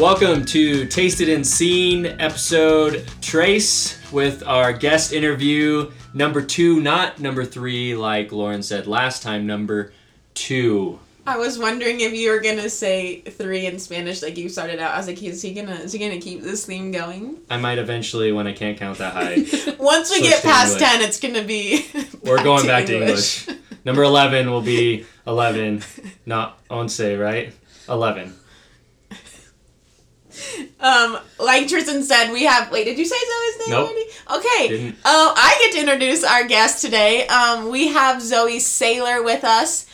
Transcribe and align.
Welcome 0.00 0.46
to 0.46 0.86
Tasted 0.86 1.28
and 1.28 1.46
Seen 1.46 2.06
episode 2.06 3.06
Trace 3.20 4.00
with 4.10 4.42
our 4.46 4.72
guest 4.72 5.12
interview 5.12 5.92
number 6.14 6.40
two, 6.40 6.80
not 6.80 7.20
number 7.20 7.44
three, 7.44 7.94
like 7.94 8.32
Lauren 8.32 8.62
said 8.62 8.86
last 8.86 9.22
time, 9.22 9.46
number 9.46 9.92
two. 10.32 10.98
I 11.26 11.36
was 11.36 11.58
wondering 11.58 12.00
if 12.00 12.14
you 12.14 12.30
were 12.30 12.40
gonna 12.40 12.70
say 12.70 13.20
three 13.20 13.66
in 13.66 13.78
Spanish 13.78 14.22
like 14.22 14.38
you 14.38 14.48
started 14.48 14.80
out. 14.80 14.94
I 14.94 14.96
was 14.96 15.06
like, 15.06 15.22
is 15.22 15.42
he 15.42 15.52
gonna 15.52 15.74
is 15.74 15.92
he 15.92 15.98
gonna 15.98 16.18
keep 16.18 16.40
this 16.40 16.64
theme 16.64 16.92
going? 16.92 17.36
I 17.50 17.58
might 17.58 17.76
eventually 17.76 18.32
when 18.32 18.46
I 18.46 18.54
can't 18.54 18.78
count 18.78 18.96
that 18.98 19.12
high. 19.12 19.34
Once 19.78 20.10
we 20.10 20.22
get 20.22 20.42
past 20.42 20.80
English. 20.80 20.90
ten, 20.90 21.02
it's 21.02 21.20
gonna 21.20 21.44
be. 21.44 21.86
We're 22.24 22.42
going 22.42 22.66
back 22.66 22.86
to 22.86 22.96
English. 22.98 23.48
Number 23.84 24.02
11 24.02 24.50
will 24.50 24.62
be 24.62 25.04
11, 25.26 25.82
not 26.24 26.58
once, 26.70 27.00
right? 27.00 27.52
11. 27.86 28.34
Um, 30.80 31.18
like 31.38 31.68
Tristan 31.68 32.02
said, 32.02 32.32
we 32.32 32.44
have. 32.44 32.70
Wait, 32.70 32.84
did 32.84 32.98
you 32.98 33.04
say 33.04 33.16
Zoe's 33.16 33.58
name 33.68 33.70
Nope. 33.76 33.90
already? 33.90 34.46
Okay. 34.46 34.68
Didn't. 34.68 34.96
Oh, 35.04 35.34
I 35.36 35.58
get 35.62 35.72
to 35.74 35.80
introduce 35.80 36.24
our 36.24 36.46
guest 36.46 36.82
today. 36.82 37.26
Um, 37.26 37.68
we 37.70 37.88
have 37.88 38.22
Zoe 38.22 38.58
Sailor 38.58 39.22
with 39.22 39.44
us. 39.44 39.86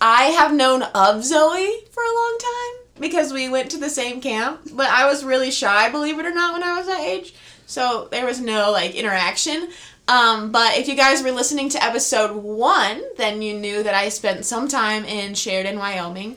I 0.00 0.24
have 0.26 0.52
known 0.54 0.82
of 0.82 1.24
Zoe 1.24 1.72
for 1.90 2.02
a 2.02 2.14
long 2.14 2.38
time 2.40 3.00
because 3.00 3.32
we 3.32 3.48
went 3.48 3.70
to 3.72 3.78
the 3.78 3.90
same 3.90 4.20
camp, 4.20 4.60
but 4.72 4.86
I 4.88 5.06
was 5.06 5.24
really 5.24 5.50
shy, 5.50 5.88
believe 5.90 6.18
it 6.18 6.26
or 6.26 6.32
not, 6.34 6.52
when 6.52 6.62
I 6.62 6.76
was 6.76 6.86
that 6.86 7.00
age. 7.00 7.34
So 7.66 8.08
there 8.10 8.24
was 8.26 8.40
no 8.40 8.70
like 8.70 8.94
interaction. 8.94 9.68
Um, 10.06 10.52
but 10.52 10.78
if 10.78 10.88
you 10.88 10.94
guys 10.94 11.22
were 11.22 11.32
listening 11.32 11.68
to 11.70 11.84
episode 11.84 12.34
one, 12.34 13.02
then 13.18 13.42
you 13.42 13.58
knew 13.58 13.82
that 13.82 13.94
I 13.94 14.08
spent 14.08 14.46
some 14.46 14.66
time 14.66 15.04
in 15.04 15.34
Sheridan, 15.34 15.78
Wyoming. 15.78 16.36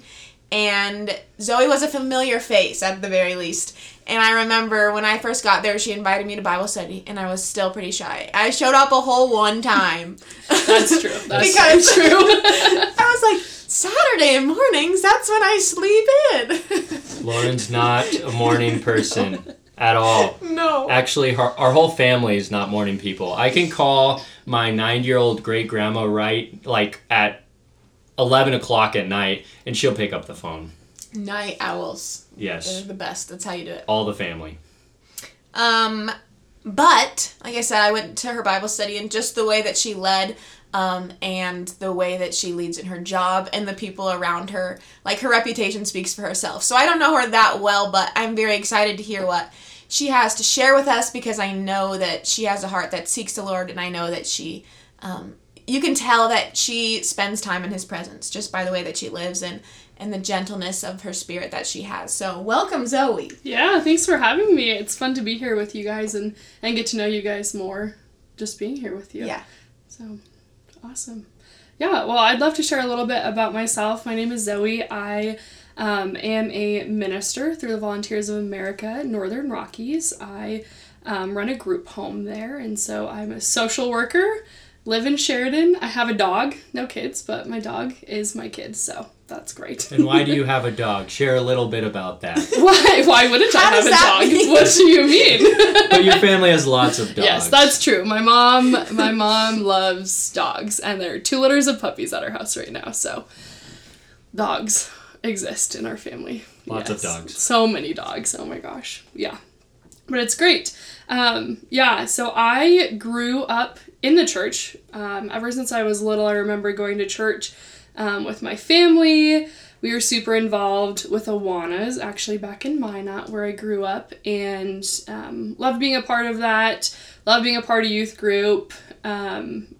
And 0.51 1.17
Zoe 1.39 1.67
was 1.67 1.81
a 1.81 1.87
familiar 1.87 2.39
face 2.39 2.83
at 2.83 3.01
the 3.01 3.07
very 3.07 3.35
least. 3.35 3.77
And 4.07 4.21
I 4.21 4.41
remember 4.41 4.91
when 4.91 5.05
I 5.05 5.17
first 5.17 5.43
got 5.43 5.63
there, 5.63 5.79
she 5.79 5.93
invited 5.93 6.27
me 6.27 6.35
to 6.35 6.41
Bible 6.41 6.67
study, 6.67 7.03
and 7.07 7.17
I 7.17 7.27
was 7.27 7.43
still 7.43 7.71
pretty 7.71 7.91
shy. 7.91 8.29
I 8.33 8.49
showed 8.49 8.73
up 8.73 8.91
a 8.91 8.99
whole 8.99 9.31
one 9.31 9.61
time. 9.61 10.17
That's 10.49 10.99
true. 10.99 11.09
That's 11.27 11.47
because 11.53 11.87
so 11.87 11.95
true. 11.95 12.09
I 12.19 13.19
was 13.21 13.33
like, 13.33 13.47
Saturday 13.71 14.39
mornings, 14.39 15.01
that's 15.01 15.29
when 15.29 15.41
I 15.41 15.57
sleep 15.59 16.05
in. 16.33 17.25
Lauren's 17.25 17.71
not 17.71 18.13
a 18.19 18.31
morning 18.31 18.81
person 18.81 19.41
at 19.77 19.95
all. 19.95 20.37
no. 20.41 20.89
Actually, 20.89 21.37
our, 21.37 21.57
our 21.57 21.71
whole 21.71 21.89
family 21.89 22.35
is 22.35 22.51
not 22.51 22.67
morning 22.69 22.99
people. 22.99 23.33
I 23.33 23.49
can 23.49 23.69
call 23.69 24.21
my 24.45 24.71
nine 24.71 25.05
year 25.05 25.15
old 25.15 25.41
great 25.41 25.69
grandma 25.69 26.03
right 26.03 26.65
like 26.65 26.99
at 27.09 27.40
11 28.17 28.53
o'clock 28.53 28.95
at 28.95 29.07
night, 29.07 29.45
and 29.65 29.75
she'll 29.75 29.95
pick 29.95 30.13
up 30.13 30.25
the 30.25 30.35
phone. 30.35 30.71
Night 31.13 31.57
owls. 31.59 32.25
They're 32.35 32.45
Yes, 32.45 32.83
the 32.83 32.93
best. 32.93 33.29
That's 33.29 33.43
how 33.43 33.53
you 33.53 33.65
do 33.65 33.71
it. 33.71 33.83
all 33.87 34.05
the 34.05 34.13
family. 34.13 34.57
Um, 35.53 36.09
but 36.63 37.33
like 37.43 37.55
I 37.55 37.61
said, 37.61 37.81
I 37.81 37.91
went 37.91 38.17
to 38.19 38.31
her 38.33 38.43
Bible 38.43 38.67
study, 38.67 38.97
and 38.97 39.11
just 39.11 39.35
the 39.35 39.45
way 39.45 39.61
that 39.63 39.77
she 39.77 39.93
led, 39.93 40.37
um, 40.73 41.11
and 41.21 41.67
the 41.79 41.91
way 41.91 42.17
that 42.17 42.33
she 42.33 42.53
leads 42.53 42.77
in 42.77 42.85
her 42.85 42.99
job, 42.99 43.49
and 43.51 43.67
the 43.67 43.73
people 43.73 44.09
around 44.11 44.51
her, 44.51 44.79
like 45.03 45.19
her 45.19 45.29
reputation 45.29 45.83
speaks 45.85 46.13
for 46.13 46.21
herself. 46.21 46.63
So 46.63 46.75
I 46.75 46.85
don't 46.85 46.99
know 46.99 47.15
her 47.19 47.27
that 47.29 47.59
well, 47.59 47.91
but 47.91 48.11
I'm 48.15 48.35
very 48.35 48.55
excited 48.55 48.97
to 48.97 49.03
hear 49.03 49.25
what 49.25 49.51
she 49.89 50.07
has 50.07 50.35
to 50.35 50.43
share 50.43 50.73
with 50.73 50.87
us 50.87 51.09
because 51.09 51.39
I 51.39 51.51
know 51.51 51.97
that 51.97 52.25
she 52.25 52.45
has 52.45 52.63
a 52.63 52.69
heart 52.69 52.91
that 52.91 53.09
seeks 53.09 53.33
the 53.33 53.43
Lord, 53.43 53.69
and 53.69 53.79
I 53.79 53.89
know 53.89 54.09
that 54.11 54.25
she, 54.25 54.63
um, 55.01 55.35
you 55.71 55.79
can 55.79 55.95
tell 55.95 56.27
that 56.27 56.57
she 56.57 57.01
spends 57.01 57.39
time 57.39 57.63
in 57.63 57.71
His 57.71 57.85
presence 57.85 58.29
just 58.29 58.51
by 58.51 58.65
the 58.65 58.71
way 58.71 58.83
that 58.83 58.97
she 58.97 59.09
lives 59.09 59.41
and 59.41 59.61
and 59.95 60.11
the 60.11 60.17
gentleness 60.17 60.83
of 60.83 61.03
her 61.03 61.13
spirit 61.13 61.51
that 61.51 61.65
she 61.67 61.83
has. 61.83 62.13
So 62.13 62.41
welcome, 62.41 62.87
Zoe. 62.87 63.31
yeah, 63.43 63.79
thanks 63.79 64.05
for 64.05 64.17
having 64.17 64.55
me. 64.55 64.71
It's 64.71 64.97
fun 64.97 65.13
to 65.13 65.21
be 65.21 65.37
here 65.37 65.55
with 65.55 65.73
you 65.73 65.85
guys 65.85 66.13
and 66.13 66.35
and 66.61 66.75
get 66.75 66.87
to 66.87 66.97
know 66.97 67.05
you 67.05 67.21
guys 67.21 67.53
more 67.53 67.95
just 68.35 68.59
being 68.59 68.75
here 68.75 68.95
with 68.95 69.15
you. 69.15 69.25
Yeah. 69.25 69.43
So 69.87 70.17
awesome. 70.83 71.27
Yeah, 71.79 72.05
well, 72.05 72.17
I'd 72.17 72.39
love 72.39 72.53
to 72.55 72.63
share 72.63 72.81
a 72.81 72.87
little 72.87 73.07
bit 73.07 73.25
about 73.25 73.53
myself. 73.53 74.05
My 74.05 74.13
name 74.13 74.31
is 74.31 74.43
Zoe. 74.43 74.83
I 74.91 75.39
um, 75.77 76.15
am 76.17 76.51
a 76.51 76.83
minister 76.83 77.55
through 77.55 77.71
the 77.71 77.79
Volunteers 77.79 78.29
of 78.29 78.37
America, 78.37 79.03
Northern 79.03 79.49
Rockies. 79.49 80.13
I 80.19 80.65
um, 81.05 81.35
run 81.35 81.49
a 81.49 81.55
group 81.55 81.87
home 81.87 82.25
there, 82.25 82.57
and 82.57 82.79
so 82.79 83.07
I'm 83.07 83.31
a 83.31 83.41
social 83.41 83.89
worker. 83.89 84.43
Live 84.83 85.05
in 85.05 85.15
Sheridan. 85.15 85.75
I 85.79 85.85
have 85.87 86.09
a 86.09 86.13
dog, 86.13 86.55
no 86.73 86.87
kids, 86.87 87.21
but 87.21 87.47
my 87.47 87.59
dog 87.59 87.93
is 88.07 88.33
my 88.33 88.49
kid, 88.49 88.75
so 88.75 89.07
that's 89.27 89.53
great. 89.53 89.91
And 89.91 90.05
why 90.05 90.23
do 90.23 90.33
you 90.33 90.43
have 90.53 90.65
a 90.65 90.71
dog? 90.71 91.09
Share 91.09 91.35
a 91.35 91.41
little 91.41 91.67
bit 91.67 91.83
about 91.83 92.21
that. 92.21 92.39
Why? 92.57 93.03
Why 93.05 93.29
wouldn't 93.29 93.55
I 93.55 93.59
have 93.59 93.85
a 93.85 93.89
dog? 93.91 94.21
mean? 94.27 94.49
What 94.51 94.73
do 94.75 94.87
you 94.87 95.03
mean? 95.05 95.87
But 95.91 96.03
your 96.05 96.15
family 96.15 96.49
has 96.51 96.65
lots 96.65 96.99
of 96.99 97.09
dogs. 97.09 97.17
yes, 97.17 97.49
that's 97.49 97.83
true. 97.83 98.05
My 98.05 98.21
mom, 98.21 98.71
my 98.91 99.11
mom 99.11 99.59
loves 99.61 100.31
dogs, 100.31 100.79
and 100.79 100.99
there 101.01 101.13
are 101.13 101.19
two 101.19 101.39
litters 101.39 101.67
of 101.67 101.79
puppies 101.81 102.13
at 102.13 102.23
our 102.23 102.29
house 102.31 102.55
right 102.57 102.71
now. 102.71 102.91
So, 102.91 103.25
dogs 104.33 104.89
exist 105.21 105.75
in 105.75 105.85
our 105.85 105.97
family. 105.97 106.45
Lots 106.65 106.89
of 106.89 107.01
dogs. 107.01 107.37
So 107.37 107.67
many 107.67 107.93
dogs. 107.93 108.33
Oh 108.33 108.45
my 108.45 108.57
gosh. 108.59 109.03
Yeah, 109.13 109.37
but 110.07 110.19
it's 110.19 110.33
great. 110.33 110.75
Um, 111.09 111.57
yeah. 111.69 112.05
So 112.05 112.31
I 112.33 112.93
grew 112.93 113.43
up 113.43 113.79
in 114.01 114.15
the 114.15 114.25
church. 114.25 114.75
Um, 114.93 115.29
ever 115.31 115.51
since 115.51 115.71
I 115.71 115.83
was 115.83 116.01
little, 116.01 116.25
I 116.25 116.33
remember 116.33 116.71
going 116.73 116.97
to 116.97 117.05
church 117.05 117.53
um, 117.95 118.23
with 118.23 118.41
my 118.41 118.55
family. 118.55 119.47
We 119.81 119.93
were 119.93 119.99
super 119.99 120.35
involved 120.35 121.09
with 121.09 121.25
Awanas, 121.25 121.99
actually 121.99 122.37
back 122.37 122.65
in 122.65 122.79
Minot, 122.79 123.29
where 123.29 123.45
I 123.45 123.51
grew 123.51 123.83
up, 123.83 124.13
and 124.25 124.85
um, 125.07 125.55
loved 125.57 125.79
being 125.79 125.95
a 125.95 126.03
part 126.03 126.27
of 126.27 126.37
that. 126.37 126.95
Loved 127.25 127.43
being 127.43 127.57
a 127.57 127.63
part 127.63 127.85
of 127.85 127.91
youth 127.91 128.17
group. 128.17 128.73
Um, 129.03 129.75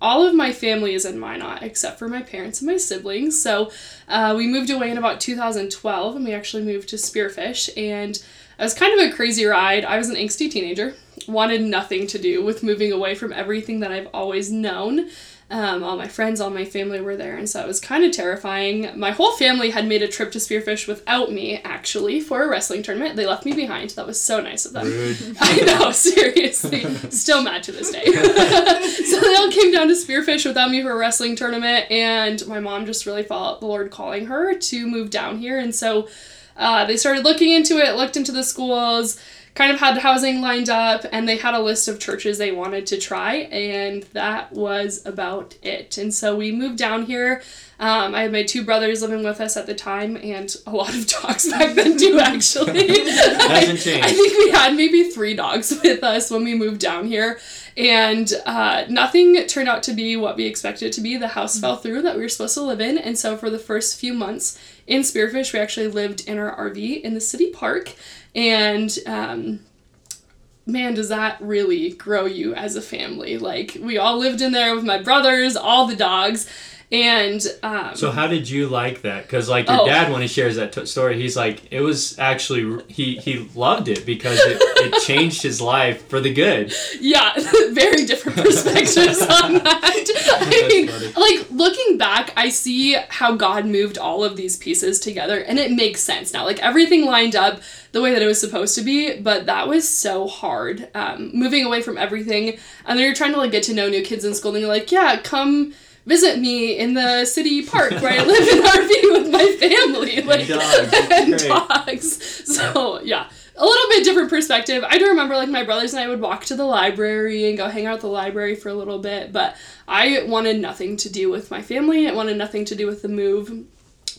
all 0.00 0.26
of 0.26 0.34
my 0.34 0.52
family 0.52 0.94
is 0.94 1.04
in 1.04 1.18
Minot 1.18 1.62
except 1.62 1.98
for 1.98 2.08
my 2.08 2.20
parents 2.20 2.60
and 2.60 2.70
my 2.70 2.76
siblings. 2.76 3.40
So 3.40 3.70
uh, 4.08 4.34
we 4.36 4.46
moved 4.46 4.70
away 4.70 4.90
in 4.90 4.98
about 4.98 5.20
2012, 5.20 6.16
and 6.16 6.24
we 6.24 6.32
actually 6.32 6.64
moved 6.64 6.88
to 6.90 6.96
Spearfish, 6.96 7.70
and 7.76 8.16
it 8.16 8.62
was 8.62 8.74
kind 8.74 9.00
of 9.00 9.08
a 9.08 9.14
crazy 9.14 9.44
ride. 9.44 9.84
I 9.84 9.98
was 9.98 10.08
an 10.08 10.16
angsty 10.16 10.50
teenager, 10.50 10.94
wanted 11.28 11.62
nothing 11.62 12.06
to 12.08 12.18
do 12.18 12.44
with 12.44 12.62
moving 12.62 12.92
away 12.92 13.14
from 13.14 13.32
everything 13.32 13.80
that 13.80 13.92
I've 13.92 14.08
always 14.12 14.50
known. 14.50 15.08
Um, 15.50 15.84
all 15.84 15.96
my 15.96 16.08
friends, 16.08 16.40
all 16.40 16.48
my 16.48 16.64
family 16.64 17.00
were 17.02 17.16
there, 17.16 17.36
and 17.36 17.48
so 17.48 17.60
it 17.60 17.66
was 17.66 17.78
kind 17.78 18.02
of 18.02 18.12
terrifying. 18.12 18.98
My 18.98 19.10
whole 19.10 19.32
family 19.32 19.70
had 19.70 19.86
made 19.86 20.02
a 20.02 20.08
trip 20.08 20.32
to 20.32 20.38
Spearfish 20.38 20.88
without 20.88 21.30
me, 21.30 21.58
actually, 21.58 22.20
for 22.20 22.42
a 22.42 22.48
wrestling 22.48 22.82
tournament. 22.82 23.14
They 23.14 23.26
left 23.26 23.44
me 23.44 23.52
behind. 23.52 23.90
That 23.90 24.06
was 24.06 24.20
so 24.20 24.40
nice 24.40 24.64
of 24.64 24.72
them. 24.72 24.86
Rude. 24.86 25.36
I 25.40 25.60
know, 25.60 25.90
seriously. 25.90 26.84
Still 27.10 27.42
mad 27.42 27.62
to 27.64 27.72
this 27.72 27.92
day. 27.92 28.04
so 29.04 29.20
they 29.20 29.34
all 29.36 29.50
came 29.50 29.70
down 29.70 29.88
to 29.88 29.94
Spearfish 29.94 30.46
without 30.46 30.70
me 30.70 30.82
for 30.82 30.92
a 30.92 30.96
wrestling 30.96 31.36
tournament, 31.36 31.90
and 31.90 32.44
my 32.46 32.58
mom 32.58 32.86
just 32.86 33.04
really 33.04 33.22
felt 33.22 33.60
the 33.60 33.66
Lord 33.66 33.90
calling 33.90 34.26
her 34.26 34.54
to 34.54 34.86
move 34.86 35.10
down 35.10 35.38
here. 35.38 35.58
And 35.58 35.74
so 35.74 36.08
uh, 36.56 36.86
they 36.86 36.96
started 36.96 37.22
looking 37.22 37.52
into 37.52 37.76
it, 37.78 37.96
looked 37.96 38.16
into 38.16 38.32
the 38.32 38.44
schools, 38.44 39.20
kind 39.54 39.70
of 39.70 39.78
had 39.78 39.98
housing 39.98 40.40
lined 40.40 40.68
up, 40.68 41.04
and 41.12 41.28
they 41.28 41.36
had 41.36 41.54
a 41.54 41.60
list 41.60 41.86
of 41.86 42.00
churches 42.00 42.38
they 42.38 42.50
wanted 42.50 42.86
to 42.88 42.98
try, 42.98 43.34
and 43.34 44.02
that 44.12 44.52
was 44.52 45.04
about 45.06 45.56
it. 45.62 45.96
And 45.96 46.12
so 46.12 46.34
we 46.34 46.50
moved 46.50 46.76
down 46.76 47.06
here. 47.06 47.40
Um, 47.78 48.14
I 48.14 48.22
had 48.22 48.32
my 48.32 48.42
two 48.42 48.64
brothers 48.64 49.02
living 49.02 49.24
with 49.24 49.40
us 49.40 49.56
at 49.56 49.66
the 49.66 49.74
time, 49.74 50.16
and 50.16 50.54
a 50.66 50.70
lot 50.70 50.94
of 50.94 51.06
dogs 51.22 51.48
back 51.48 51.74
then 51.74 51.96
too. 51.96 52.18
Actually, 52.18 52.88
Hasn't 53.04 53.80
changed. 53.80 54.04
I 54.04 54.12
think 54.12 54.38
we 54.38 54.50
had 54.50 54.74
maybe 54.74 55.04
three 55.04 55.34
dogs 55.34 55.70
with 55.84 56.02
us 56.02 56.32
when 56.32 56.42
we 56.42 56.54
moved 56.54 56.80
down 56.80 57.06
here, 57.06 57.38
and 57.76 58.32
uh, 58.46 58.84
nothing 58.88 59.36
turned 59.46 59.68
out 59.68 59.84
to 59.84 59.92
be 59.92 60.16
what 60.16 60.36
we 60.36 60.46
expected 60.46 60.86
it 60.86 60.92
to 60.94 61.00
be. 61.00 61.16
The 61.16 61.28
house 61.28 61.60
fell 61.60 61.76
through 61.76 62.02
that 62.02 62.16
we 62.16 62.22
were 62.22 62.28
supposed 62.28 62.54
to 62.54 62.62
live 62.62 62.80
in, 62.80 62.98
and 62.98 63.16
so 63.16 63.36
for 63.36 63.50
the 63.50 63.58
first 63.58 64.00
few 64.00 64.14
months 64.14 64.58
in 64.86 65.02
Spearfish, 65.02 65.52
we 65.52 65.58
actually 65.58 65.88
lived 65.88 66.28
in 66.28 66.38
our 66.38 66.70
RV 66.70 67.02
in 67.02 67.14
the 67.14 67.20
city 67.20 67.50
park, 67.50 67.92
and 68.34 68.96
um, 69.06 69.60
man, 70.66 70.94
does 70.94 71.08
that 71.08 71.40
really 71.40 71.90
grow 71.92 72.24
you 72.26 72.54
as 72.54 72.76
a 72.76 72.82
family? 72.82 73.38
Like 73.38 73.76
we 73.80 73.98
all 73.98 74.18
lived 74.18 74.40
in 74.40 74.52
there 74.52 74.74
with 74.74 74.84
my 74.84 75.02
brothers, 75.02 75.56
all 75.56 75.86
the 75.86 75.96
dogs, 75.96 76.48
and 76.94 77.44
um, 77.62 77.96
So 77.96 78.10
how 78.10 78.26
did 78.26 78.48
you 78.48 78.68
like 78.68 79.02
that? 79.02 79.24
Because 79.24 79.48
like 79.48 79.68
your 79.68 79.80
Oh. 79.82 79.86
dad, 79.86 80.12
when 80.12 80.22
he 80.22 80.28
shares 80.28 80.56
that 80.56 80.72
t- 80.72 80.86
story, 80.86 81.20
he's 81.20 81.36
like, 81.36 81.60
it 81.72 81.80
was 81.80 82.18
actually 82.18 82.82
he 82.88 83.16
he 83.16 83.48
loved 83.54 83.88
it 83.88 84.06
because 84.06 84.38
it, 84.40 84.58
it 84.60 85.02
changed 85.06 85.42
his 85.42 85.60
life 85.60 86.06
for 86.08 86.20
the 86.20 86.32
good. 86.32 86.72
yeah, 87.00 87.32
very 87.72 88.04
different 88.04 88.38
perspectives 88.38 89.20
on 89.42 89.54
that. 89.54 90.06
I 90.30 90.68
mean, 90.68 90.86
like 91.16 91.50
looking 91.50 91.98
back, 91.98 92.32
I 92.36 92.48
see 92.50 92.96
how 93.08 93.34
God 93.34 93.66
moved 93.66 93.98
all 93.98 94.22
of 94.22 94.36
these 94.36 94.56
pieces 94.56 95.00
together, 95.00 95.38
and 95.40 95.58
it 95.58 95.72
makes 95.72 96.00
sense 96.00 96.32
now. 96.32 96.44
Like 96.44 96.60
everything 96.62 97.06
lined 97.06 97.34
up 97.34 97.60
the 97.92 98.02
way 98.02 98.12
that 98.12 98.22
it 98.22 98.26
was 98.26 98.40
supposed 98.40 98.74
to 98.76 98.82
be, 98.82 99.20
but 99.20 99.46
that 99.46 99.68
was 99.68 99.88
so 99.88 100.26
hard. 100.26 100.88
Um, 100.94 101.30
moving 101.32 101.64
away 101.64 101.80
from 101.82 101.96
everything, 101.98 102.58
and 102.86 102.98
then 102.98 103.04
you're 103.04 103.14
trying 103.14 103.32
to 103.32 103.38
like 103.38 103.50
get 103.52 103.62
to 103.64 103.74
know 103.74 103.88
new 103.88 104.02
kids 104.02 104.24
in 104.24 104.34
school, 104.34 104.52
and 104.54 104.60
you're 104.60 104.68
like, 104.68 104.90
yeah, 104.92 105.16
come 105.22 105.72
visit 106.06 106.38
me 106.38 106.78
in 106.78 106.94
the 106.94 107.24
city 107.24 107.64
park 107.64 107.92
where 107.92 108.12
I 108.12 108.24
live 108.24 108.48
in 108.48 108.62
RV 108.62 109.12
with 109.12 109.32
my 109.32 109.56
family. 109.58 110.22
Like, 110.22 110.46
dogs, 110.48 110.90
that's 110.90 111.10
and 111.10 111.38
dogs. 111.38 112.56
So, 112.56 113.00
yeah. 113.02 113.28
A 113.56 113.64
little 113.64 113.88
bit 113.90 114.04
different 114.04 114.30
perspective. 114.30 114.82
I 114.86 114.98
do 114.98 115.06
remember 115.06 115.36
like 115.36 115.48
my 115.48 115.62
brothers 115.62 115.94
and 115.94 116.02
I 116.02 116.08
would 116.08 116.20
walk 116.20 116.44
to 116.46 116.56
the 116.56 116.64
library 116.64 117.48
and 117.48 117.56
go 117.56 117.68
hang 117.68 117.86
out 117.86 117.96
at 117.96 118.00
the 118.00 118.08
library 118.08 118.56
for 118.56 118.68
a 118.68 118.74
little 118.74 118.98
bit, 118.98 119.32
but 119.32 119.56
I 119.86 120.24
wanted 120.26 120.60
nothing 120.60 120.96
to 120.98 121.08
do 121.08 121.30
with 121.30 121.52
my 121.52 121.62
family. 121.62 122.06
It 122.06 122.16
wanted 122.16 122.36
nothing 122.36 122.64
to 122.66 122.74
do 122.74 122.86
with 122.88 123.02
the 123.02 123.08
move. 123.08 123.66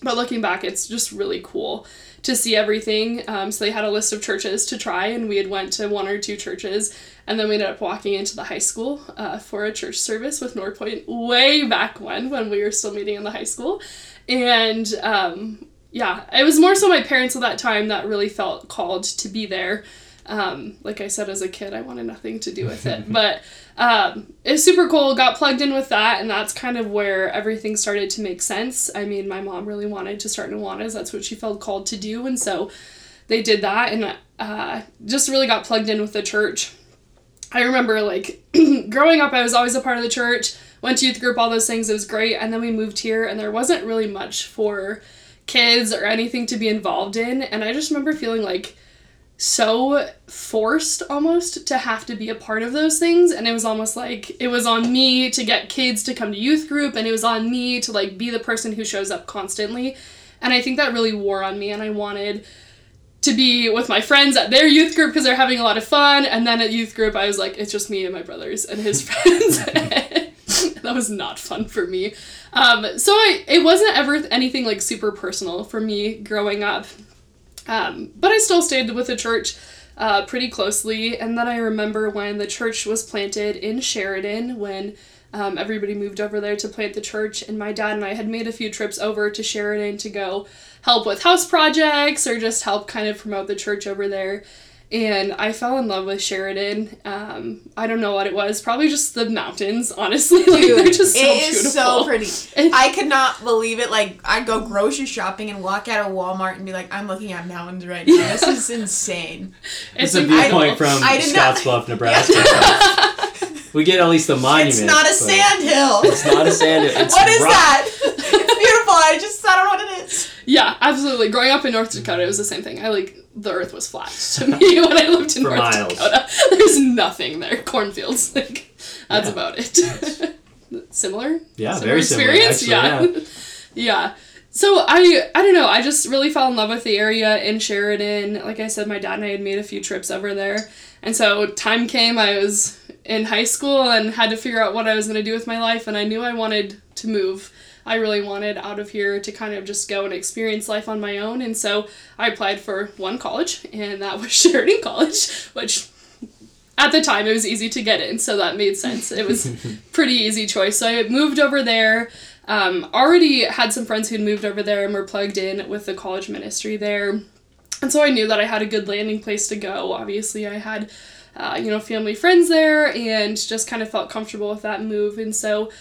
But 0.02 0.16
looking 0.16 0.40
back, 0.40 0.64
it's 0.64 0.88
just 0.88 1.12
really 1.12 1.42
cool 1.44 1.86
to 2.26 2.36
see 2.36 2.56
everything. 2.56 3.24
Um, 3.28 3.52
so 3.52 3.66
they 3.66 3.72
had 3.72 3.86
a 3.86 3.92
list 3.92 4.12
of 4.12 4.22
churches 4.22 4.66
to 4.68 4.78
try, 4.78 5.08
and 5.08 5.30
we 5.30 5.38
had 5.38 5.48
went 5.48 5.74
to 5.74 5.88
one 5.88 6.08
or 6.08 6.18
two 6.18 6.36
churches, 6.36 6.98
and 7.28 7.40
then 7.40 7.48
we 7.48 7.56
ended 7.56 7.70
up 7.70 7.82
walking 7.82 8.16
into 8.16 8.36
the 8.36 8.44
high 8.44 8.60
school 8.60 9.02
uh, 9.16 9.38
for 9.38 9.66
a 9.66 9.72
church 9.72 9.98
service 9.98 10.42
with 10.42 10.56
Northpoint 10.56 11.06
way 11.08 11.68
back 11.68 12.02
when, 12.02 12.30
when 12.32 12.50
we 12.50 12.64
were 12.64 12.72
still 12.72 12.94
meeting 12.94 13.16
in 13.16 13.24
the 13.24 13.32
high 13.32 13.44
school, 13.44 13.80
and 14.28 14.92
um, 15.04 15.68
yeah, 15.92 16.26
it 16.34 16.44
was 16.44 16.60
more 16.60 16.74
so 16.74 16.90
my 16.90 17.04
parents 17.04 17.36
at 17.36 17.42
that 17.44 17.60
time 17.60 17.90
that 17.90 18.08
really 18.08 18.30
felt 18.30 18.68
called 18.68 19.04
to 19.04 19.30
be 19.30 19.46
there. 19.46 19.84
Um, 20.28 20.78
like 20.84 21.02
I 21.02 21.08
said, 21.08 21.30
as 21.30 21.42
a 21.42 21.48
kid, 21.48 21.74
I 21.74 21.82
wanted 21.82 22.06
nothing 22.06 22.40
to 22.42 22.52
do 22.52 22.66
with 22.66 22.86
it, 22.86 23.12
but 23.12 23.42
um, 23.78 24.34
it's 24.44 24.64
super 24.64 24.88
cool. 24.88 25.16
Got 25.16 25.38
plugged 25.38 25.62
in 25.62 25.74
with 25.74 25.90
that, 25.90 26.22
and 26.22 26.30
that's 26.30 26.54
kind 26.54 26.78
of 26.78 26.90
where 26.90 27.32
everything 27.32 27.78
started 27.78 28.10
to 28.12 28.22
make 28.22 28.42
sense. 28.42 28.90
I 28.96 29.06
mean, 29.06 29.28
my 29.28 29.42
mom 29.42 29.66
really 29.66 29.86
wanted 29.86 30.20
to 30.22 30.30
start 30.30 30.50
Awanas. 30.52 30.94
That's 30.94 31.14
what 31.14 31.24
she 31.24 31.36
felt 31.36 31.60
called 31.60 31.86
to 31.88 31.98
do, 31.98 32.26
and 32.26 32.40
so 32.40 32.72
they 33.28 33.42
did 33.42 33.62
that, 33.62 33.94
and 33.94 34.16
uh, 34.40 34.82
just 35.06 35.30
really 35.30 35.48
got 35.48 35.66
plugged 35.66 35.90
in 35.90 36.02
with 36.02 36.14
the 36.14 36.24
church. 36.24 36.74
I 37.52 37.62
remember 37.62 38.02
like 38.02 38.44
growing 38.90 39.22
up, 39.22 39.34
I 39.34 39.44
was 39.44 39.54
always 39.54 39.76
a 39.76 39.82
part 39.82 39.98
of 39.98 40.04
the 40.04 40.10
church. 40.10 40.56
Went 40.82 41.00
to 41.00 41.08
youth 41.08 41.20
group, 41.20 41.38
all 41.38 41.50
those 41.50 41.68
things. 41.68 41.90
It 41.90 41.94
was 41.94 42.06
great, 42.06 42.36
and 42.36 42.52
then 42.52 42.62
we 42.62 42.72
moved 42.72 43.00
here, 43.00 43.26
and 43.26 43.40
there 43.40 43.52
wasn't 43.52 43.86
really 43.86 44.08
much 44.08 44.46
for 44.46 45.02
kids 45.46 45.94
or 45.94 46.04
anything 46.06 46.46
to 46.48 46.58
be 46.58 46.68
involved 46.68 47.16
in, 47.16 47.42
and 47.44 47.64
I 47.64 47.74
just 47.74 47.92
remember 47.92 48.14
feeling 48.14 48.42
like 48.42 48.76
so 49.38 50.10
forced 50.28 51.04
almost 51.10 51.68
to 51.68 51.78
have 51.78 52.06
to 52.06 52.16
be 52.16 52.30
a 52.30 52.36
part 52.36 52.64
of 52.64 52.72
those 52.72 53.00
things. 53.00 53.32
And 53.32 53.48
it 53.48 53.52
was 53.52 53.66
almost 53.66 53.96
like 53.96 54.42
it 54.42 54.48
was 54.48 54.66
on 54.66 54.92
me 54.92 55.30
to 55.32 55.44
get 55.44 55.70
kids 55.70 56.04
to 56.04 56.14
come 56.14 56.32
to 56.32 56.38
youth 56.38 56.70
group 56.70 56.96
and 56.96 57.06
it 57.06 57.12
was 57.12 57.24
on 57.24 57.50
me 57.52 57.82
to 57.82 57.92
like 57.92 58.18
be 58.18 58.30
the 58.30 58.40
person 58.40 58.74
who 58.74 58.86
shows 58.86 59.12
up 59.12 59.26
constantly. 59.28 59.96
And 60.42 60.54
i 60.54 60.62
think 60.62 60.78
that 60.78 60.94
really 60.94 61.14
wore 61.14 61.44
on 61.44 61.58
me 61.60 61.72
and 61.72 61.82
i 61.82 61.90
wanted 61.90 62.46
to 63.22 63.34
be 63.34 63.70
with 63.70 63.90
my 63.90 64.02
friends 64.02 64.38
at 64.38 64.52
their 64.52 64.68
youth 64.68 64.96
group 64.96 65.10
because 65.10 65.24
they're 65.24 65.36
having 65.36 65.60
a 65.60 65.64
lot 65.64 65.78
of 65.78 65.84
fun. 65.84 66.26
And 66.26 66.46
then 66.46 66.62
at 66.62 66.72
youth 66.72 66.96
group 66.96 67.16
i 67.16 67.28
was 67.28 67.38
like 67.38 67.58
it's 67.58 67.72
just 67.72 67.90
me 67.90 68.06
and 68.06 68.14
my 68.14 68.22
brothers 68.22 68.66
and 68.66 68.80
his 68.80 69.02
friends. 69.10 69.60
That 70.86 70.94
was 70.94 71.10
not 71.10 71.40
fun 71.40 71.66
for 71.66 71.88
me. 71.88 72.14
Um, 72.54 73.00
so 73.00 73.12
I, 73.12 73.44
it 73.48 73.64
wasn't 73.64 73.98
ever 73.98 74.18
anything 74.30 74.66
like 74.66 74.84
super 74.84 75.12
personal 75.12 75.64
for 75.64 75.82
me 75.82 76.14
growing 76.14 76.64
up 76.64 76.86
um, 77.68 78.12
but 78.16 78.32
I 78.32 78.38
still 78.38 78.62
stayed 78.62 78.90
with 78.92 79.08
the 79.08 79.16
church 79.16 79.56
uh, 79.98 80.26
pretty 80.26 80.50
closely. 80.50 81.18
And 81.18 81.38
then 81.38 81.48
I 81.48 81.58
remember 81.58 82.10
when 82.10 82.38
the 82.38 82.48
church 82.48 82.86
was 82.86 83.04
planted 83.04 83.56
in 83.56 83.80
Sheridan, 83.80 84.60
when 84.60 84.96
um, 85.34 85.58
everybody 85.58 85.94
moved 85.94 86.22
over 86.22 86.40
there 86.40 86.56
to 86.56 86.70
plant 86.70 86.94
the 86.94 87.02
church, 87.02 87.42
and 87.42 87.60
my 87.60 87.72
dad 87.72 87.96
and 87.96 88.06
I 88.06 88.14
had 88.14 88.28
made 88.28 88.48
a 88.48 88.54
few 88.54 88.70
trips 88.70 88.98
over 88.98 89.30
to 89.30 89.44
Sheridan 89.44 89.98
to 89.98 90.10
go 90.10 90.48
help 90.82 91.06
with 91.06 91.24
house 91.24 91.46
projects 91.46 92.26
or 92.26 92.40
just 92.40 92.64
help 92.64 92.88
kind 92.88 93.08
of 93.08 93.18
promote 93.18 93.48
the 93.48 93.56
church 93.56 93.88
over 93.88 94.08
there. 94.08 94.44
And 94.92 95.34
I 95.34 95.52
fell 95.52 95.78
in 95.80 95.88
love 95.88 96.06
with 96.06 96.22
Sheridan. 96.22 96.96
Um, 97.06 97.62
I 97.76 97.88
don't 97.88 98.00
know 98.02 98.14
what 98.14 98.28
it 98.28 98.36
was. 98.36 98.62
Probably 98.62 98.88
just 98.88 99.16
the 99.16 99.28
mountains, 99.30 99.92
honestly. 99.92 100.44
Like, 100.48 100.68
they're 100.68 100.86
just 100.86 101.16
so 101.16 101.20
it 101.22 101.44
is 101.50 101.62
beautiful. 101.64 101.72
so 101.72 102.06
pretty. 102.06 102.28
And- 102.56 102.74
I 102.74 102.92
could 102.94 103.08
not 103.08 103.44
believe 103.44 103.80
it. 103.80 103.90
Like 103.90 104.20
I'd 104.24 104.46
go 104.46 104.62
grocery 104.66 105.08
shopping 105.08 105.50
and 105.50 105.64
walk 105.64 105.88
out 105.88 106.08
of 106.10 106.16
Walmart 106.16 106.56
and 106.58 106.66
be 106.66 106.72
like, 106.72 106.94
"I'm 106.94 107.08
looking 107.08 107.34
at 107.34 107.48
mountains 107.48 107.86
right 107.86 108.06
now. 108.08 108.14
This 108.16 108.44
is 108.44 108.70
insane." 108.70 109.54
It's 109.96 110.14
a 110.16 110.22
viewpoint 110.24 110.78
from 110.78 111.00
I 111.04 111.18
not- 111.34 111.56
Scottsbluff, 111.58 111.88
Nebraska. 111.90 112.36
we 113.74 113.84
get 113.84 114.00
at 114.00 114.08
least 114.08 114.28
the 114.28 114.36
monument. 114.38 114.70
it's 114.70 114.82
not 114.82 115.02
a 115.06 115.10
but 115.10 115.14
sand 115.16 115.64
hill. 115.64 116.02
It's 116.04 116.26
not 116.26 116.46
a 116.48 116.52
sand. 116.52 116.86
It's 116.86 117.14
what 117.14 117.28
is 117.28 117.42
rock. 117.42 117.50
that? 117.52 117.86
it's 117.88 118.30
beautiful. 118.30 118.94
I 118.94 119.18
just 119.20 119.46
I 119.46 119.56
don't 119.56 119.66
know 119.66 119.86
what 119.86 120.00
it 120.00 120.06
is. 120.06 120.32
Yeah, 120.46 120.76
absolutely. 120.82 121.30
Growing 121.30 121.52
up 121.52 121.66
in 121.66 121.74
North 121.74 121.92
Dakota, 121.92 122.24
it 122.24 122.28
was 122.28 122.38
the 122.38 122.44
same 122.44 122.62
thing. 122.62 122.84
I 122.84 122.90
like 122.90 123.18
the 123.36 123.52
earth 123.52 123.74
was 123.74 123.88
flat 123.88 124.10
to 124.36 124.48
me 124.60 124.80
when 124.80 124.98
I 124.98 125.08
lived 125.10 125.36
in 125.38 125.44
For 125.44 125.50
North 125.50 125.60
miles. 125.60 125.94
Dakota. 125.94 126.28
There's 126.52 126.80
nothing 126.80 127.40
there. 127.40 127.62
Cornfields. 127.64 128.36
Like 128.36 128.72
that's 129.10 129.28
Yeah. 129.28 129.32
about 129.34 129.56
it. 129.58 130.36
similar? 130.92 131.40
Yeah, 131.58 131.74
Similar 131.74 131.88
very 131.88 132.04
similar. 132.04 132.30
experience? 132.32 132.70
Actually, 132.70 133.22
yeah. 133.76 134.10
yeah. 134.10 134.16
So 134.52 134.86
I 134.88 135.30
I 135.36 135.42
don't 135.42 135.54
know, 135.54 135.68
I 135.68 135.82
just 135.82 136.08
really 136.08 136.30
fell 136.30 136.48
in 136.50 136.56
love 136.56 136.70
with 136.70 136.84
the 136.84 136.98
area 136.98 137.42
in 137.44 137.60
Sheridan. 137.60 138.36
Like 138.46 138.60
I 138.60 138.68
said, 138.68 138.88
my 138.88 139.00
dad 139.00 139.16
and 139.16 139.26
I 139.26 139.30
had 139.30 139.42
made 139.42 139.58
a 139.60 139.64
few 139.64 139.82
trips 139.82 140.10
over 140.12 140.34
there. 140.34 140.70
And 141.02 141.16
so 141.16 141.48
time 141.48 141.88
came 141.88 142.18
I 142.18 142.38
was 142.38 142.80
in 143.04 143.26
high 143.26 143.44
school 143.44 143.90
and 143.92 144.12
had 144.12 144.30
to 144.32 144.38
figure 144.38 144.62
out 144.62 144.74
what 144.74 144.88
I 144.88 144.96
was 144.96 145.08
gonna 145.08 145.24
do 145.24 145.34
with 145.34 145.46
my 145.48 145.60
life 145.60 145.88
and 145.88 145.98
I 145.98 146.04
knew 146.06 146.22
I 146.24 146.34
wanted 146.34 146.82
to 146.96 147.08
move. 147.08 147.52
I 147.86 147.96
really 147.96 148.22
wanted 148.22 148.58
out 148.58 148.80
of 148.80 148.90
here 148.90 149.20
to 149.20 149.32
kind 149.32 149.54
of 149.54 149.64
just 149.64 149.88
go 149.88 150.06
and 150.06 150.14
experience 150.14 150.68
life 150.68 150.90
on 150.90 151.00
my 151.00 151.20
own. 151.20 151.42
And 151.42 151.56
so 151.56 151.88
I 152.18 152.30
applied 152.30 152.60
for 152.60 152.88
one 152.98 153.18
college, 153.18 153.66
and 153.72 154.02
that 154.02 154.20
was 154.20 154.32
Sheridan 154.32 154.82
College, 154.82 155.50
which 155.54 155.90
at 156.78 156.92
the 156.92 157.02
time 157.02 157.28
it 157.28 157.34
was 157.34 157.46
easy 157.46 157.70
to 157.70 157.82
get 157.82 158.02
in, 158.02 158.20
so 158.20 158.38
that 158.38 158.58
made 158.58 158.76
sense. 158.76 159.12
It 159.12 159.28
was 159.28 159.56
pretty 159.92 160.14
easy 160.14 160.48
choice. 160.48 160.78
So 160.78 160.88
I 160.88 161.08
moved 161.08 161.40
over 161.40 161.62
there. 161.62 162.10
Um, 162.48 162.90
already 162.94 163.46
had 163.46 163.74
some 163.74 163.86
friends 163.86 164.10
who'd 164.10 164.22
moved 164.22 164.46
over 164.46 164.62
there 164.62 164.86
and 164.86 164.94
were 164.94 165.04
plugged 165.04 165.38
in 165.38 165.68
with 165.70 165.86
the 165.86 165.94
college 165.94 166.30
ministry 166.30 166.78
there. 166.78 167.22
And 167.82 167.92
so 167.92 168.04
I 168.04 168.10
knew 168.10 168.28
that 168.28 168.40
I 168.40 168.46
had 168.46 168.62
a 168.62 168.66
good 168.66 168.88
landing 168.88 169.20
place 169.20 169.48
to 169.50 169.56
go. 169.56 169.94
Obviously, 169.94 170.48
I 170.48 170.56
had, 170.56 170.92
uh, 171.36 171.60
you 171.62 171.70
know, 171.70 171.80
family 171.80 172.16
friends 172.16 172.50
there 172.50 172.94
and 172.94 173.36
just 173.36 173.68
kind 173.68 173.82
of 173.82 173.90
felt 173.90 174.10
comfortable 174.10 174.50
with 174.50 174.62
that 174.62 174.84
move. 174.84 175.18
And 175.18 175.36
so, 175.36 175.72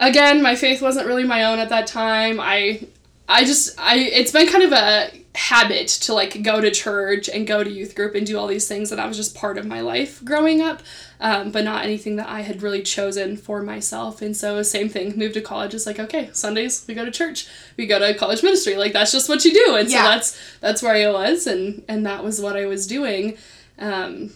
again, 0.00 0.42
my 0.42 0.54
faith 0.54 0.82
wasn't 0.82 1.06
really 1.06 1.24
my 1.24 1.44
own 1.44 1.58
at 1.58 1.68
that 1.70 1.86
time. 1.86 2.40
I, 2.40 2.86
I 3.28 3.44
just, 3.44 3.78
I, 3.78 3.96
it's 3.98 4.32
been 4.32 4.46
kind 4.48 4.64
of 4.64 4.72
a 4.72 5.10
habit 5.36 5.86
to 5.86 6.14
like 6.14 6.42
go 6.42 6.60
to 6.60 6.70
church 6.70 7.28
and 7.28 7.46
go 7.46 7.62
to 7.62 7.70
youth 7.70 7.94
group 7.94 8.14
and 8.14 8.26
do 8.26 8.38
all 8.38 8.46
these 8.46 8.66
things 8.66 8.88
that 8.88 8.98
I 8.98 9.06
was 9.06 9.16
just 9.16 9.34
part 9.34 9.58
of 9.58 9.66
my 9.66 9.80
life 9.80 10.24
growing 10.24 10.62
up, 10.62 10.82
um, 11.20 11.50
but 11.50 11.62
not 11.62 11.84
anything 11.84 12.16
that 12.16 12.28
I 12.28 12.40
had 12.40 12.62
really 12.62 12.82
chosen 12.82 13.36
for 13.36 13.62
myself. 13.62 14.22
And 14.22 14.36
so, 14.36 14.62
same 14.62 14.88
thing, 14.88 15.16
moved 15.16 15.34
to 15.34 15.42
college. 15.42 15.74
It's 15.74 15.86
like, 15.86 15.98
okay, 15.98 16.30
Sundays 16.32 16.84
we 16.88 16.94
go 16.94 17.04
to 17.04 17.10
church, 17.10 17.46
we 17.76 17.86
go 17.86 17.98
to 17.98 18.14
college 18.14 18.42
ministry. 18.42 18.76
Like 18.76 18.92
that's 18.92 19.12
just 19.12 19.28
what 19.28 19.44
you 19.44 19.52
do. 19.52 19.76
And 19.76 19.90
so 19.90 19.98
that's 19.98 20.40
that's 20.60 20.82
where 20.82 20.94
I 20.94 21.12
was, 21.12 21.46
and 21.46 21.84
and 21.86 22.06
that 22.06 22.24
was 22.24 22.40
what 22.40 22.56
I 22.56 22.66
was 22.66 22.86
doing. 22.86 23.36
Um, 23.78 24.30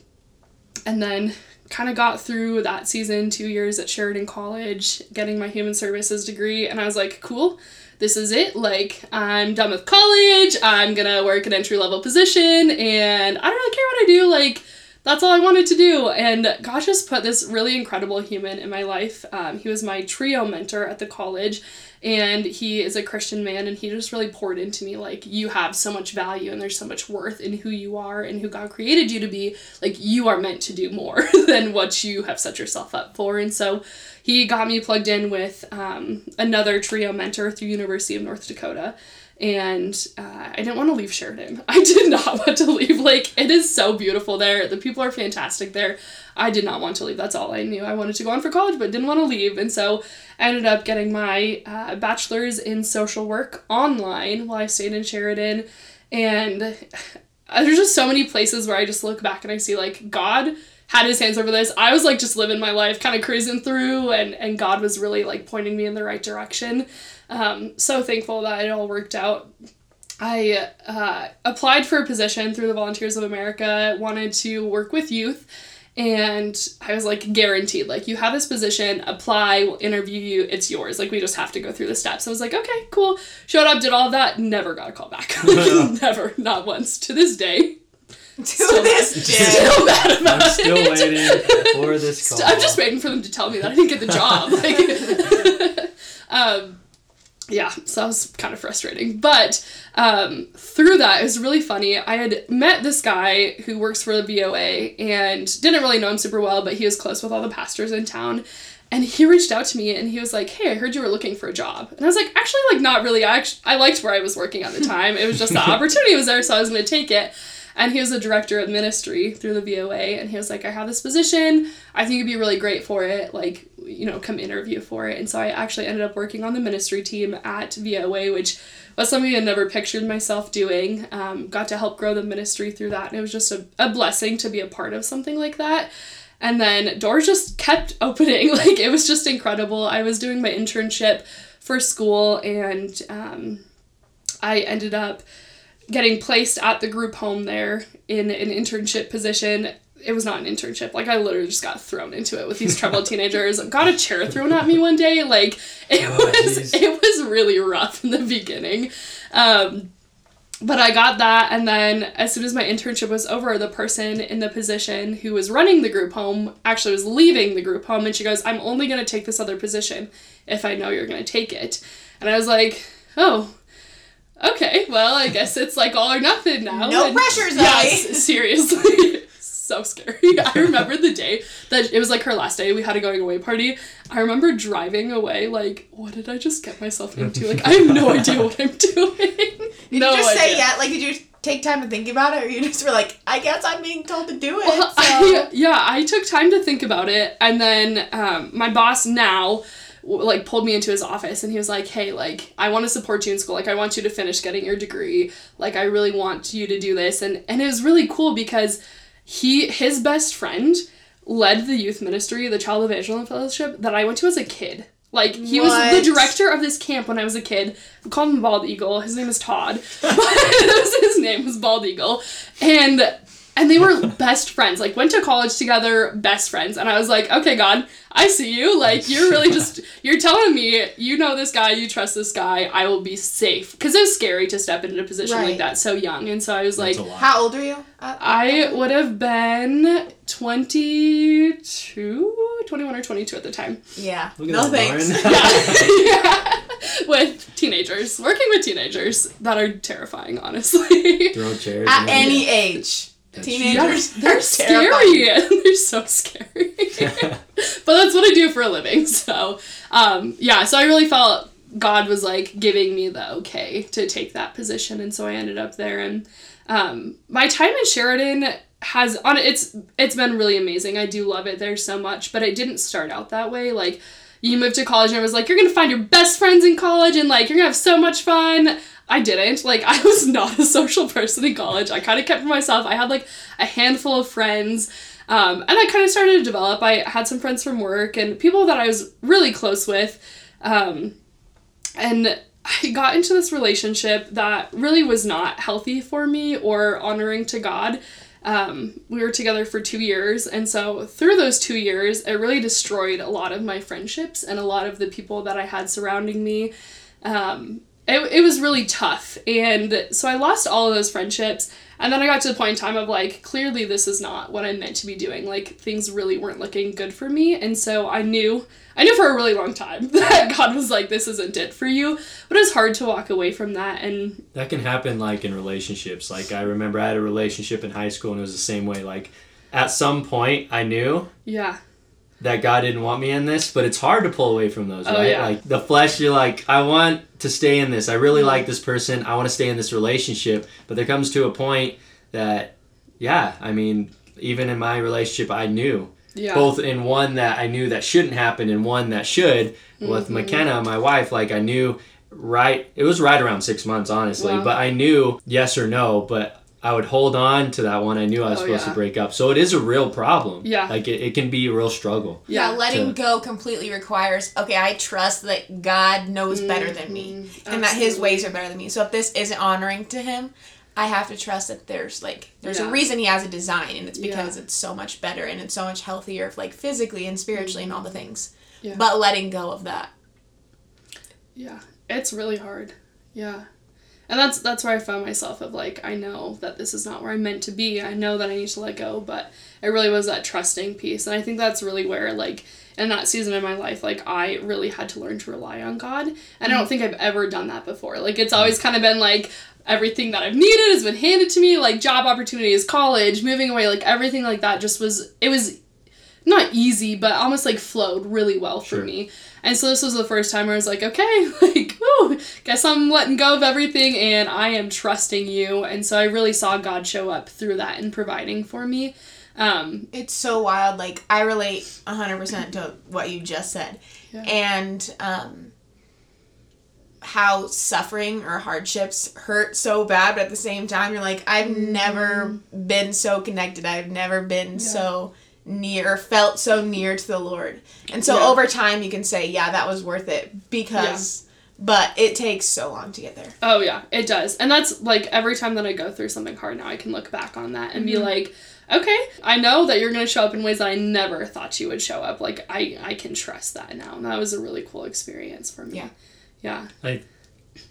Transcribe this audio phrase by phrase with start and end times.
[0.84, 1.34] and then
[1.70, 6.24] kind of got through that season, two years at Sheridan College, getting my human services
[6.24, 7.58] degree, and I was like, cool,
[8.00, 8.56] this is it.
[8.56, 13.54] Like, I'm done with college, I'm gonna work an entry level position, and I don't
[13.54, 14.30] really care what I do.
[14.30, 14.62] Like,
[15.10, 16.08] that's all I wanted to do.
[16.10, 19.24] And God just put this really incredible human in my life.
[19.32, 21.62] Um, he was my trio mentor at the college,
[22.00, 25.48] and he is a Christian man, and he just really poured into me like, you
[25.48, 28.48] have so much value, and there's so much worth in who you are and who
[28.48, 29.56] God created you to be.
[29.82, 33.40] Like, you are meant to do more than what you have set yourself up for.
[33.40, 33.82] And so,
[34.22, 38.94] he got me plugged in with um, another trio mentor through University of North Dakota
[39.40, 41.62] and uh, I didn't want to leave Sheridan.
[41.68, 43.00] I did not want to leave.
[43.00, 44.68] Like it is so beautiful there.
[44.68, 45.98] The people are fantastic there.
[46.36, 47.16] I did not want to leave.
[47.16, 47.82] That's all I knew.
[47.82, 49.58] I wanted to go on for college, but didn't want to leave.
[49.58, 50.04] And so
[50.38, 55.02] I ended up getting my uh, bachelor's in social work online while I stayed in
[55.02, 55.64] Sheridan.
[56.12, 56.60] And
[57.48, 60.54] there's just so many places where I just look back and I see like God
[60.88, 61.72] had his hands over this.
[61.78, 64.98] I was like just living my life, kind of cruising through, and and God was
[64.98, 66.86] really like pointing me in the right direction.
[67.30, 69.48] Um, so thankful that it all worked out.
[70.20, 75.10] I uh, applied for a position through the Volunteers of America, wanted to work with
[75.10, 75.46] youth,
[75.96, 80.70] And I was like, guaranteed, like, you have this position, apply, we'll interview you, it's
[80.70, 80.98] yours.
[80.98, 82.26] Like, we just have to go through the steps.
[82.26, 83.18] I was like, okay, cool.
[83.46, 85.34] Showed up, did all of that, never got a call back.
[86.02, 86.98] Never, not once.
[87.00, 87.78] To this day,
[88.36, 89.24] To Still this mad.
[89.26, 89.32] day.
[89.72, 90.90] still mad about I'm still it.
[90.90, 92.40] waiting for this call.
[92.44, 94.52] I'm just waiting for them to tell me that I didn't get the job.
[94.52, 95.90] Like,
[96.30, 96.79] um,
[97.50, 99.18] yeah, so that was kind of frustrating.
[99.18, 101.98] But um, through that, it was really funny.
[101.98, 106.18] I had met this guy who works for the VOA and didn't really know him
[106.18, 108.44] super well, but he was close with all the pastors in town.
[108.92, 111.08] And he reached out to me and he was like, "Hey, I heard you were
[111.08, 113.24] looking for a job." And I was like, "Actually, like not really.
[113.24, 115.16] I actually, I liked where I was working at the time.
[115.16, 117.32] It was just the opportunity was there, so I was going to take it."
[117.76, 120.70] And he was a director of ministry through the VOA, and he was like, "I
[120.70, 121.70] have this position.
[121.94, 123.32] I think you'd be really great for it.
[123.32, 126.54] Like, you know, come interview for it." And so I actually ended up working on
[126.54, 128.58] the ministry team at VOA, which
[128.96, 131.06] was something I never pictured myself doing.
[131.10, 133.90] Um, got to help grow the ministry through that, and it was just a, a
[133.90, 135.90] blessing to be a part of something like that.
[136.40, 138.50] And then doors just kept opening.
[138.50, 139.84] Like it was just incredible.
[139.84, 141.24] I was doing my internship
[141.60, 143.60] for school, and um,
[144.42, 145.22] I ended up
[145.90, 149.70] getting placed at the group home there in an internship position.
[150.02, 150.94] It was not an internship.
[150.94, 153.60] Like I literally just got thrown into it with these troubled teenagers.
[153.68, 155.22] Got a chair thrown at me one day.
[155.24, 155.58] Like
[155.90, 158.90] it Oh, was it was really rough in the beginning.
[159.32, 159.92] Um,
[160.62, 164.20] but I got that, and then as soon as my internship was over, the person
[164.20, 168.04] in the position who was running the group home actually was leaving the group home,
[168.04, 170.10] and she goes, "I'm only gonna take this other position
[170.46, 171.80] if I know you're gonna take it."
[172.20, 172.84] And I was like,
[173.16, 173.54] "Oh,
[174.44, 174.86] okay.
[174.88, 177.62] Well, I guess it's like all or nothing now." No And- pressure, Zoe.
[177.62, 179.24] Yes, seriously.
[179.70, 180.18] So scary.
[180.44, 182.72] I remember the day that it was like her last day.
[182.72, 183.78] We had a going away party.
[184.10, 187.46] I remember driving away, like, what did I just get myself into?
[187.46, 189.16] Like, I have no idea what I'm doing.
[189.16, 189.60] Did
[189.92, 190.40] no you just idea.
[190.42, 190.74] say yeah?
[190.76, 193.38] Like, did you take time to think about it, or you just were like, I
[193.38, 194.66] guess I'm being told to do it.
[194.66, 194.94] Well, so.
[194.98, 199.62] I, yeah, I took time to think about it, and then um, my boss now
[200.02, 202.88] like pulled me into his office and he was like hey like i want to
[202.88, 205.82] support you in school like i want you to finish getting your degree like i
[205.82, 208.82] really want you to do this and and it was really cool because
[209.24, 210.74] he his best friend
[211.26, 214.86] led the youth ministry the child evangelism fellowship that i went to as a kid
[215.12, 217.76] like he was the director of this camp when I was a kid.
[218.04, 219.00] We called him Bald Eagle.
[219.00, 219.82] His name is Todd.
[220.00, 222.22] But that was his name was Bald Eagle,
[222.60, 223.00] and
[223.60, 224.80] and they were best friends.
[224.80, 226.76] Like went to college together, best friends.
[226.76, 228.78] And I was like, okay, God, I see you.
[228.80, 232.64] Like you're really just you're telling me you know this guy, you trust this guy.
[232.64, 235.48] I will be safe because it was scary to step into a position Right.
[235.50, 236.28] like that so young.
[236.28, 237.18] And so I was like, That's a lot.
[237.20, 237.76] How old are you?
[238.00, 242.36] Uh, I would have been 22,
[242.66, 243.82] 21 or 22 at the time.
[243.96, 244.30] yeah.
[244.38, 245.08] Look at no thanks.
[245.24, 246.06] Lauren.
[246.06, 246.56] yeah.
[247.06, 251.32] With teenagers, working with teenagers that are terrifying, honestly.
[251.34, 251.86] Throw chairs.
[251.90, 255.24] At any age, Teenagers they're scary.
[255.62, 256.74] they're so scary.
[256.98, 259.06] but that's what I do for a living.
[259.06, 259.60] So,
[259.90, 264.32] um, yeah, so I really felt God was like giving me the okay to take
[264.32, 266.00] that position, and so I ended up there.
[266.00, 266.28] And
[266.68, 270.98] um, my time in Sheridan has on it's it's been really amazing.
[270.98, 273.70] I do love it there so much, but it didn't start out that way.
[273.70, 274.00] Like
[274.40, 277.16] you moved to college and was like you're gonna find your best friends in college
[277.16, 278.78] and like you're gonna have so much fun.
[279.08, 279.64] I didn't.
[279.64, 281.90] Like I was not a social person in college.
[281.90, 282.86] I kind of kept to myself.
[282.86, 283.26] I had like
[283.58, 284.90] a handful of friends.
[285.28, 286.82] Um, and I kind of started to develop.
[286.82, 290.20] I had some friends from work and people that I was really close with.
[290.60, 291.14] Um,
[291.94, 297.44] and I got into this relationship that really was not healthy for me or honoring
[297.46, 298.00] to God.
[298.42, 302.60] Um, we were together for two years, and so through those two years, it really
[302.60, 305.90] destroyed a lot of my friendships and a lot of the people that I had
[305.90, 306.72] surrounding me.
[307.22, 311.72] Um, it, it was really tough, and so I lost all of those friendships.
[312.00, 314.50] And then I got to the point in time of like, clearly this is not
[314.50, 315.46] what I'm meant to be doing.
[315.46, 318.66] Like things really weren't looking good for me, and so I knew
[318.96, 321.86] I knew for a really long time that God was like, this isn't it for
[321.86, 322.18] you.
[322.48, 324.02] But it was hard to walk away from that.
[324.02, 326.30] And That can happen like in relationships.
[326.30, 328.86] Like I remember I had a relationship in high school and it was the same
[328.86, 329.02] way.
[329.02, 329.30] Like
[329.72, 331.78] at some point I knew yeah,
[332.42, 335.06] that God didn't want me in this, but it's hard to pull away from those,
[335.06, 335.30] Oh, right?
[335.30, 335.42] yeah.
[335.44, 338.08] Like the flesh, you're like, I want to stay in this.
[338.08, 338.46] I really Mhm.
[338.46, 339.24] like this person.
[339.24, 340.66] I want to stay in this relationship.
[340.86, 341.94] But there comes to a point
[342.32, 342.76] that,
[343.18, 346.54] yeah, I mean, even in my relationship, I knew yeah.
[346.54, 349.74] both in one that I knew that shouldn't happen and one that should.
[350.00, 350.30] With Mhm.
[350.30, 351.98] McKenna, my wife, like I knew
[352.32, 354.62] right, it was right around six months, honestly, Wow.
[354.64, 358.24] but I knew yes or no, but I would hold on to that one I
[358.24, 358.92] knew I was Oh, supposed yeah.
[358.92, 359.34] to break up.
[359.34, 360.62] So it is a real problem.
[360.64, 360.88] Yeah.
[360.88, 362.42] Like it, it can be a real struggle.
[362.46, 362.76] Yeah, Yeah.
[362.78, 367.72] letting To- go completely requires okay, I trust that God knows better than me Mhm.
[367.74, 368.88] and that his ways are better than me.
[368.88, 370.54] So if this isn't honoring to him,
[370.96, 372.88] I have to trust that there's like there's Yeah.
[372.88, 374.62] a reason he has a design and it's because Yeah.
[374.62, 378.02] it's so much better and it's so much healthier like physically and spiritually and all
[378.02, 378.50] the things.
[378.80, 378.94] Yeah.
[378.96, 380.08] But letting go of that.
[381.54, 382.94] Yeah, it's really hard.
[383.34, 383.64] Yeah.
[384.30, 387.20] And that's that's where I found myself of like I know that this is not
[387.20, 388.00] where I'm meant to be.
[388.00, 391.26] I know that I need to let go, but it really was that trusting piece.
[391.26, 392.64] And I think that's really where like
[392.96, 395.98] in that season of my life like I really had to learn to rely on
[395.98, 396.28] God.
[396.28, 396.88] And I don't mm-hmm.
[396.88, 398.20] think I've ever done that before.
[398.20, 398.60] Like it's mm-hmm.
[398.60, 399.50] always kind of been like
[399.84, 403.88] everything that I've needed has been handed to me, like job opportunities, college, moving away,
[403.88, 405.80] like everything like that just was it was
[406.46, 409.04] not easy, but almost like flowed really well for Sure.
[409.04, 409.30] me.
[409.62, 412.84] And so this was the first time where I was like, okay, like, woo, guess
[412.84, 415.84] I'm letting go of everything and I am trusting you.
[415.84, 419.14] And so I really saw God show up through that and providing for me.
[419.56, 420.98] Um, It's so wild.
[420.98, 423.98] Like I relate hundred percent to what you just said,
[424.32, 424.42] Yeah.
[424.44, 425.72] and um,
[427.20, 431.76] how suffering or hardships hurt so bad, but at the same time, you're like, I've
[431.76, 433.84] never been so connected.
[433.84, 435.34] I've never been so
[435.70, 437.80] near, felt so near to the Lord.
[438.12, 438.46] And so Yeah.
[438.48, 441.44] over time, you can say, yeah, that was worth it because.
[441.82, 443.48] But it takes so long to get there.
[443.62, 444.56] Oh yeah, it does.
[444.58, 447.30] And that's like every time that I go through something hard now I can look
[447.30, 448.22] back on that and be mm-hmm.
[448.22, 448.54] like,
[448.92, 451.80] okay, I know that you're going to show up in ways that I never thought
[451.80, 452.38] you would show up.
[452.38, 454.16] Like I I can trust that now.
[454.16, 455.96] And that was a really cool experience for me.
[455.96, 456.08] Yeah.
[456.60, 456.88] Yeah.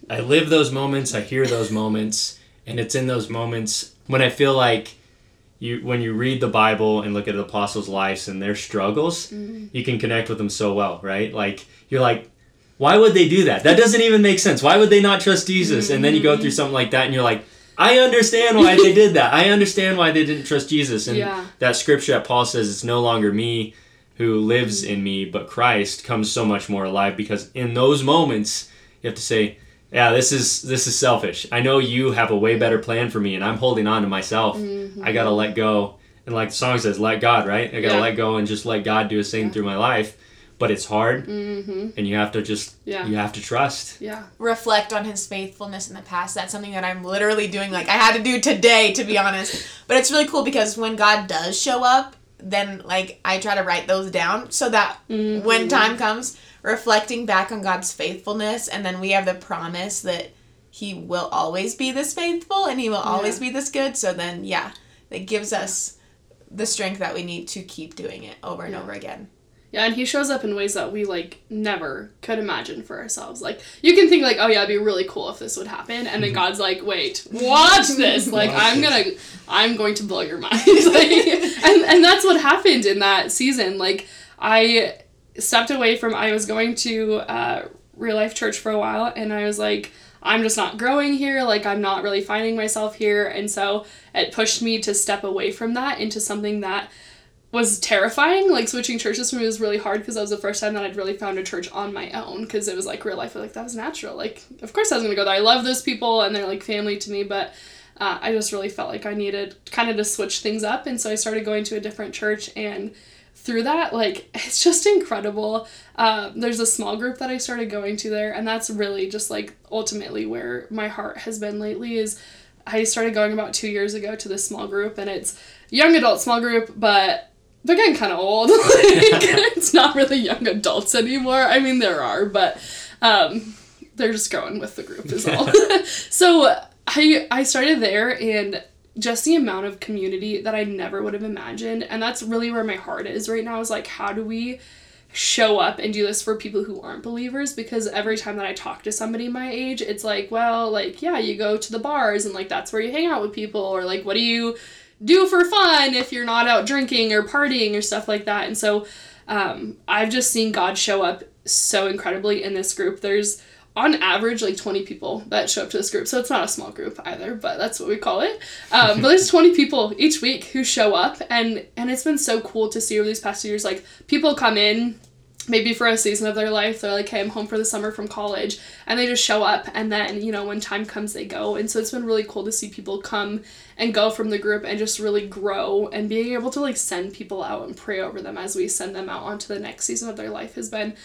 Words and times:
I 0.08 0.20
live 0.20 0.50
those 0.50 0.70
moments, 0.70 1.12
I 1.12 1.22
hear 1.22 1.44
those 1.44 1.72
moments, 1.72 2.38
and 2.68 2.78
it's 2.78 2.94
in 2.94 3.08
those 3.08 3.28
moments 3.28 3.92
when 4.06 4.22
I 4.22 4.30
feel 4.30 4.54
like 4.54 4.94
you 5.60 5.80
when 5.84 6.00
you 6.00 6.14
read 6.14 6.40
the 6.40 6.48
Bible 6.48 7.02
and 7.02 7.14
look 7.14 7.28
at 7.28 7.36
the 7.36 7.42
apostles' 7.42 7.88
lives 7.88 8.26
and 8.26 8.42
their 8.42 8.56
struggles, 8.56 9.30
mm-hmm. 9.30 9.66
you 9.72 9.84
can 9.84 9.98
connect 9.98 10.28
with 10.28 10.38
them 10.38 10.48
so 10.48 10.74
well, 10.74 10.98
right? 11.02 11.32
Like 11.32 11.66
you're 11.88 12.00
like, 12.00 12.28
why 12.78 12.96
would 12.96 13.14
they 13.14 13.28
do 13.28 13.44
that? 13.44 13.62
That 13.62 13.76
doesn't 13.76 14.00
even 14.00 14.22
make 14.22 14.38
sense. 14.38 14.62
Why 14.62 14.78
would 14.78 14.90
they 14.90 15.02
not 15.02 15.20
trust 15.20 15.46
Jesus? 15.46 15.90
And 15.90 16.02
then 16.02 16.14
you 16.14 16.22
go 16.22 16.36
through 16.36 16.46
mm-hmm. 16.46 16.56
something 16.56 16.74
like 16.74 16.90
that 16.92 17.04
and 17.04 17.14
you're 17.14 17.22
like, 17.22 17.44
I 17.76 17.98
understand 17.98 18.56
why 18.56 18.74
they 18.76 18.94
did 18.94 19.14
that. 19.14 19.34
I 19.34 19.50
understand 19.50 19.98
why 19.98 20.10
they 20.12 20.24
didn't 20.24 20.44
trust 20.44 20.70
Jesus. 20.70 21.06
And 21.06 21.18
Yeah. 21.18 21.44
that 21.60 21.76
scripture 21.76 22.12
that 22.12 22.26
Paul 22.26 22.46
says 22.46 22.70
it's 22.70 22.84
no 22.84 23.00
longer 23.00 23.32
me 23.32 23.74
who 24.16 24.38
lives 24.38 24.82
mm-hmm. 24.82 24.94
in 24.94 25.02
me, 25.04 25.24
but 25.26 25.46
Christ 25.46 26.04
comes 26.04 26.32
so 26.32 26.44
much 26.46 26.70
more 26.70 26.84
alive 26.84 27.16
because 27.16 27.50
in 27.52 27.74
those 27.74 28.02
moments 28.02 28.70
you 29.02 29.08
have 29.08 29.16
to 29.16 29.22
say, 29.22 29.58
yeah, 29.92 30.12
this 30.12 30.32
is 30.32 30.62
this 30.62 30.86
is 30.86 30.98
selfish. 30.98 31.46
I 31.50 31.60
know 31.60 31.78
you 31.78 32.12
have 32.12 32.30
a 32.30 32.36
way 32.36 32.58
better 32.58 32.78
plan 32.78 33.10
for 33.10 33.20
me, 33.20 33.34
and 33.34 33.44
I'm 33.44 33.56
holding 33.58 33.86
on 33.86 34.02
to 34.02 34.08
myself. 34.08 34.56
I 35.02 35.12
gotta 35.12 35.30
let 35.30 35.54
go, 35.54 35.96
and 36.26 36.34
like 36.34 36.50
the 36.50 36.54
song 36.54 36.78
says, 36.78 36.98
let 37.00 37.20
God, 37.20 37.46
right? 37.46 37.68
I 37.74 37.80
gotta 37.80 37.94
Yeah. 37.96 38.00
let 38.00 38.16
go 38.16 38.36
and 38.36 38.46
just 38.46 38.64
let 38.66 38.84
God 38.84 39.08
do 39.08 39.18
His 39.18 39.30
thing 39.30 39.46
Yeah. 39.46 39.50
through 39.52 39.64
my 39.64 39.76
life. 39.76 40.16
But 40.58 40.70
it's 40.70 40.84
hard, 40.84 41.26
Mhm. 41.26 41.94
and 41.96 42.06
you 42.06 42.16
have 42.16 42.32
to 42.32 42.42
just 42.42 42.74
Yeah. 42.84 43.06
you 43.06 43.16
have 43.16 43.32
to 43.32 43.40
trust. 43.40 43.96
Yeah. 44.00 44.24
reflect 44.38 44.92
on 44.92 45.06
his 45.06 45.26
faithfulness 45.26 45.88
in 45.88 45.94
the 45.96 46.02
past. 46.02 46.34
That's 46.34 46.52
something 46.52 46.72
that 46.72 46.84
I'm 46.84 47.02
literally 47.02 47.48
doing. 47.48 47.72
Like 47.72 47.88
I 47.88 47.92
had 47.92 48.14
to 48.14 48.22
do 48.22 48.38
today, 48.40 48.92
to 48.92 49.02
be 49.04 49.16
honest. 49.16 49.64
But 49.88 49.96
it's 49.96 50.10
really 50.10 50.26
cool 50.26 50.42
because 50.44 50.76
when 50.76 50.96
God 50.96 51.26
does 51.28 51.58
show 51.58 51.82
up, 51.82 52.14
then 52.38 52.82
like 52.84 53.20
I 53.24 53.38
try 53.38 53.54
to 53.54 53.62
write 53.62 53.86
those 53.88 54.10
down 54.10 54.50
so 54.50 54.68
that 54.68 54.98
when 55.08 55.68
time 55.68 55.96
comes, 55.96 56.36
reflecting 56.62 57.26
back 57.26 57.50
on 57.52 57.62
God's 57.62 57.92
faithfulness, 57.92 58.68
and 58.68 58.84
then 58.84 59.00
we 59.00 59.10
have 59.10 59.26
the 59.26 59.34
promise 59.34 60.00
that 60.02 60.30
He 60.70 60.94
will 60.94 61.28
always 61.32 61.74
be 61.74 61.90
this 61.92 62.14
faithful 62.14 62.66
and 62.66 62.78
He 62.80 62.88
will 62.88 62.96
always 62.96 63.40
Yeah. 63.40 63.48
be 63.48 63.50
this 63.52 63.70
good. 63.70 63.96
So 63.96 64.12
then, 64.12 64.44
yeah, 64.44 64.72
it 65.10 65.20
gives 65.20 65.52
us 65.52 65.96
the 66.50 66.66
strength 66.66 66.98
that 66.98 67.14
we 67.14 67.22
need 67.22 67.46
to 67.48 67.62
keep 67.62 67.94
doing 67.94 68.24
it 68.24 68.36
over 68.42 68.62
and 68.64 68.72
Yeah. 68.74 68.82
over 68.82 68.92
again. 68.92 69.28
Yeah, 69.72 69.84
and 69.84 69.94
he 69.94 70.04
shows 70.04 70.30
up 70.30 70.42
in 70.42 70.56
ways 70.56 70.74
that 70.74 70.90
we 70.90 71.04
like 71.04 71.42
never 71.48 72.10
could 72.22 72.40
imagine 72.40 72.82
for 72.82 72.98
ourselves. 72.98 73.40
Like 73.40 73.60
you 73.82 73.94
can 73.94 74.08
think 74.08 74.24
like, 74.24 74.38
oh 74.40 74.48
yeah, 74.48 74.64
it'd 74.64 74.68
be 74.68 74.78
really 74.84 75.04
cool 75.08 75.30
if 75.30 75.38
this 75.38 75.56
would 75.56 75.68
happen, 75.68 76.08
and 76.08 76.22
then 76.24 76.30
mm-hmm. 76.30 76.34
God's 76.34 76.58
like, 76.58 76.84
wait, 76.84 77.24
watch 77.30 77.86
this. 77.96 78.26
Like 78.32 78.50
I'm 78.52 78.80
gonna, 78.80 79.04
I'm 79.48 79.76
going 79.76 79.94
to 79.94 80.02
blow 80.02 80.22
your 80.22 80.38
mind. 80.46 80.52
like, 80.66 81.12
and 81.12 81.82
and 81.84 82.02
that's 82.04 82.24
what 82.24 82.40
happened 82.40 82.84
in 82.84 82.98
that 82.98 83.30
season. 83.30 83.78
Like 83.78 84.08
I 84.40 84.98
stepped 85.38 85.70
away 85.70 85.96
from. 85.96 86.14
I 86.14 86.32
was 86.32 86.46
going 86.46 86.74
to 86.76 87.16
uh, 87.16 87.68
real 87.96 88.16
life 88.16 88.34
church 88.34 88.58
for 88.58 88.70
a 88.72 88.78
while, 88.78 89.12
and 89.14 89.32
I 89.32 89.44
was 89.44 89.58
like. 89.58 89.92
I'm 90.22 90.42
just 90.42 90.58
not 90.58 90.76
growing 90.76 91.14
here, 91.14 91.42
like 91.44 91.64
I'm 91.64 91.80
not 91.80 92.02
really 92.02 92.20
finding 92.20 92.54
myself 92.54 92.94
here, 92.94 93.26
and 93.26 93.50
so 93.50 93.86
it 94.14 94.34
pushed 94.34 94.60
me 94.60 94.78
to 94.80 94.92
step 94.92 95.24
away 95.24 95.50
from 95.50 95.72
that 95.72 95.98
into 95.98 96.20
something 96.20 96.60
that 96.60 96.90
was 97.52 97.80
terrifying. 97.80 98.50
Like 98.50 98.68
switching 98.68 98.98
churches 98.98 99.30
for 99.30 99.36
me 99.36 99.46
was 99.46 99.60
really 99.60 99.78
hard 99.78 100.00
because 100.00 100.14
that 100.14 100.20
was 100.20 100.30
the 100.30 100.36
first 100.36 100.60
time 100.60 100.74
that 100.74 100.84
I'd 100.84 100.96
really 100.96 101.16
found 101.16 101.38
a 101.38 101.42
church 101.42 101.70
on 101.72 101.92
my 101.92 102.10
own 102.12 102.42
because 102.42 102.68
it 102.68 102.76
was 102.76 102.86
like 102.86 103.04
real 103.04 103.16
life. 103.16 103.34
Like 103.34 103.52
that 103.54 103.64
was 103.64 103.74
natural. 103.74 104.16
Like 104.16 104.42
of 104.62 104.72
course 104.72 104.92
I 104.92 104.96
was 104.96 105.04
gonna 105.04 105.16
go 105.16 105.24
there. 105.24 105.34
I 105.34 105.40
love 105.40 105.64
those 105.64 105.82
people 105.82 106.22
and 106.22 106.34
they're 106.34 106.46
like 106.46 106.62
family 106.62 106.98
to 106.98 107.10
me, 107.10 107.24
but 107.24 107.54
uh, 107.96 108.18
I 108.20 108.32
just 108.32 108.52
really 108.52 108.68
felt 108.68 108.88
like 108.88 109.04
I 109.04 109.14
needed 109.14 109.56
kind 109.70 109.90
of 109.90 109.96
to 109.96 110.04
switch 110.04 110.40
things 110.40 110.64
up, 110.64 110.86
and 110.86 111.00
so 111.00 111.10
I 111.10 111.16
started 111.16 111.44
going 111.44 111.64
to 111.64 111.76
a 111.76 111.80
different 111.80 112.14
church 112.14 112.50
and. 112.56 112.94
Through 113.42 113.62
that, 113.62 113.94
like 113.94 114.28
it's 114.34 114.62
just 114.62 114.86
incredible. 114.86 115.66
Uh, 115.96 116.30
there's 116.36 116.60
a 116.60 116.66
small 116.66 116.96
group 116.96 117.18
that 117.18 117.30
I 117.30 117.38
started 117.38 117.70
going 117.70 117.96
to 117.98 118.10
there, 118.10 118.32
and 118.32 118.46
that's 118.46 118.70
really 118.70 119.08
just 119.08 119.30
like 119.30 119.56
ultimately 119.70 120.26
where 120.26 120.66
my 120.70 120.88
heart 120.88 121.18
has 121.18 121.38
been 121.38 121.58
lately. 121.58 121.96
Is 121.96 122.20
I 122.66 122.84
started 122.84 123.14
going 123.14 123.32
about 123.32 123.54
two 123.54 123.68
years 123.68 123.94
ago 123.94 124.14
to 124.14 124.28
this 124.28 124.44
small 124.44 124.68
group, 124.68 124.98
and 124.98 125.08
it's 125.08 125.40
young 125.70 125.96
adult 125.96 126.20
small 126.20 126.40
group, 126.40 126.72
but 126.76 127.30
they're 127.64 127.76
getting 127.76 127.96
kind 127.96 128.12
of 128.12 128.18
old. 128.18 128.50
like, 128.50 128.58
it's 128.64 129.74
not 129.74 129.94
really 129.94 130.16
young 130.16 130.46
adults 130.46 130.94
anymore. 130.94 131.42
I 131.42 131.58
mean, 131.58 131.78
there 131.78 132.02
are, 132.02 132.26
but 132.26 132.58
um, 133.02 133.54
they're 133.96 134.12
just 134.12 134.30
going 134.30 134.58
with 134.58 134.76
the 134.76 134.82
group 134.82 135.06
is 135.06 135.26
all. 135.26 135.48
so 135.84 136.54
I 136.86 137.26
I 137.30 137.42
started 137.42 137.80
there 137.80 138.20
and 138.20 138.62
just 138.98 139.24
the 139.24 139.36
amount 139.36 139.66
of 139.66 139.80
community 139.80 140.42
that 140.42 140.54
I 140.54 140.64
never 140.64 141.02
would 141.02 141.14
have 141.14 141.22
imagined, 141.22 141.84
and 141.84 142.02
that's 142.02 142.22
really 142.22 142.50
where 142.50 142.64
my 142.64 142.76
heart 142.76 143.06
is 143.06 143.28
right 143.28 143.44
now. 143.44 143.60
Is 143.60 143.70
like, 143.70 143.86
how 143.86 144.12
do 144.12 144.24
we 144.24 144.60
show 145.12 145.58
up 145.58 145.78
and 145.78 145.92
do 145.92 146.06
this 146.06 146.22
for 146.22 146.36
people 146.36 146.64
who 146.64 146.80
aren't 146.80 147.02
believers 147.02 147.52
because 147.52 147.88
every 147.88 148.16
time 148.16 148.36
that 148.36 148.46
I 148.46 148.52
talk 148.52 148.82
to 148.84 148.92
somebody 148.92 149.28
my 149.28 149.50
age, 149.50 149.82
it's 149.82 150.04
like, 150.04 150.30
well, 150.30 150.70
like, 150.70 151.02
yeah, 151.02 151.18
you 151.18 151.36
go 151.36 151.56
to 151.56 151.72
the 151.72 151.80
bars 151.80 152.24
and 152.24 152.34
like 152.34 152.48
that's 152.48 152.72
where 152.72 152.80
you 152.80 152.92
hang 152.92 153.06
out 153.06 153.22
with 153.22 153.32
people, 153.32 153.60
or 153.60 153.84
like, 153.84 154.04
what 154.04 154.14
do 154.14 154.22
you 154.22 154.56
do 155.02 155.26
for 155.26 155.44
fun 155.44 155.94
if 155.94 156.12
you're 156.12 156.24
not 156.24 156.46
out 156.46 156.66
drinking 156.66 157.12
or 157.12 157.22
partying 157.22 157.76
or 157.76 157.82
stuff 157.82 158.08
like 158.08 158.26
that? 158.26 158.46
And 158.46 158.56
so 158.56 158.86
um, 159.28 159.76
I've 159.88 160.10
just 160.10 160.30
seen 160.30 160.52
God 160.52 160.76
show 160.76 161.02
up 161.02 161.24
so 161.44 161.86
incredibly 161.86 162.42
in 162.42 162.54
this 162.54 162.74
group. 162.74 163.00
There's 163.00 163.42
on 163.76 163.94
average 163.96 164.42
like 164.42 164.56
20 164.56 164.84
people 164.84 165.20
that 165.28 165.48
show 165.48 165.62
up 165.62 165.70
to 165.70 165.76
this 165.76 165.90
group. 165.90 166.08
So 166.08 166.18
it's 166.18 166.30
not 166.30 166.44
a 166.44 166.48
small 166.48 166.70
group 166.70 166.98
either 167.04 167.34
but 167.34 167.58
that's 167.58 167.78
what 167.78 167.88
we 167.88 167.96
call 167.96 168.20
it. 168.20 168.40
Um, 168.72 169.00
but 169.00 169.08
there's 169.08 169.28
20 169.30 169.54
people 169.54 169.94
each 169.96 170.20
week 170.20 170.44
who 170.44 170.64
show 170.64 170.94
up 170.94 171.22
and 171.30 171.64
and 171.76 171.90
it's 171.90 172.04
been 172.04 172.18
so 172.18 172.40
cool 172.40 172.68
to 172.70 172.80
see 172.80 172.98
over 172.98 173.06
these 173.06 173.20
past 173.20 173.44
years 173.44 173.64
like 173.64 173.84
people 174.06 174.34
come 174.34 174.56
in 174.56 174.98
maybe 175.48 175.72
for 175.72 175.86
a 175.86 175.96
season 175.96 176.26
of 176.26 176.34
their 176.34 176.50
life. 176.50 176.80
They're 176.80 176.92
like 176.92 177.08
hey 177.08 177.20
i'm 177.20 177.28
home 177.28 177.46
for 177.46 177.58
the 177.58 177.64
summer 177.64 177.92
from 177.92 178.08
college 178.08 178.58
and 178.86 178.98
they 178.98 179.06
just 179.06 179.24
show 179.24 179.44
up 179.44 179.66
and 179.72 179.90
then 179.90 180.20
you 180.20 180.32
know 180.32 180.44
when 180.44 180.58
time 180.58 180.84
comes 180.84 181.12
they 181.12 181.24
go. 181.24 181.54
And 181.54 181.70
so 181.70 181.78
it's 181.78 181.92
been 181.92 182.04
really 182.04 182.24
cool 182.24 182.44
to 182.44 182.52
see 182.52 182.70
people 182.70 183.00
come 183.00 183.42
and 183.78 183.94
go 183.94 184.10
from 184.10 184.30
the 184.30 184.38
group 184.38 184.64
and 184.64 184.80
just 184.80 184.98
really 184.98 185.28
grow 185.28 185.86
and 185.92 186.08
being 186.08 186.32
able 186.32 186.50
to 186.50 186.60
like 186.60 186.76
send 186.76 187.14
people 187.14 187.44
out 187.44 187.68
and 187.68 187.76
pray 187.76 188.00
over 188.00 188.20
them 188.20 188.36
as 188.36 188.56
we 188.56 188.66
send 188.66 188.96
them 188.96 189.08
out 189.08 189.22
onto 189.22 189.46
the 189.46 189.60
next 189.60 189.86
season 189.86 190.08
of 190.08 190.16
their 190.16 190.30
life 190.30 190.56
has 190.56 190.68
been 190.68 190.96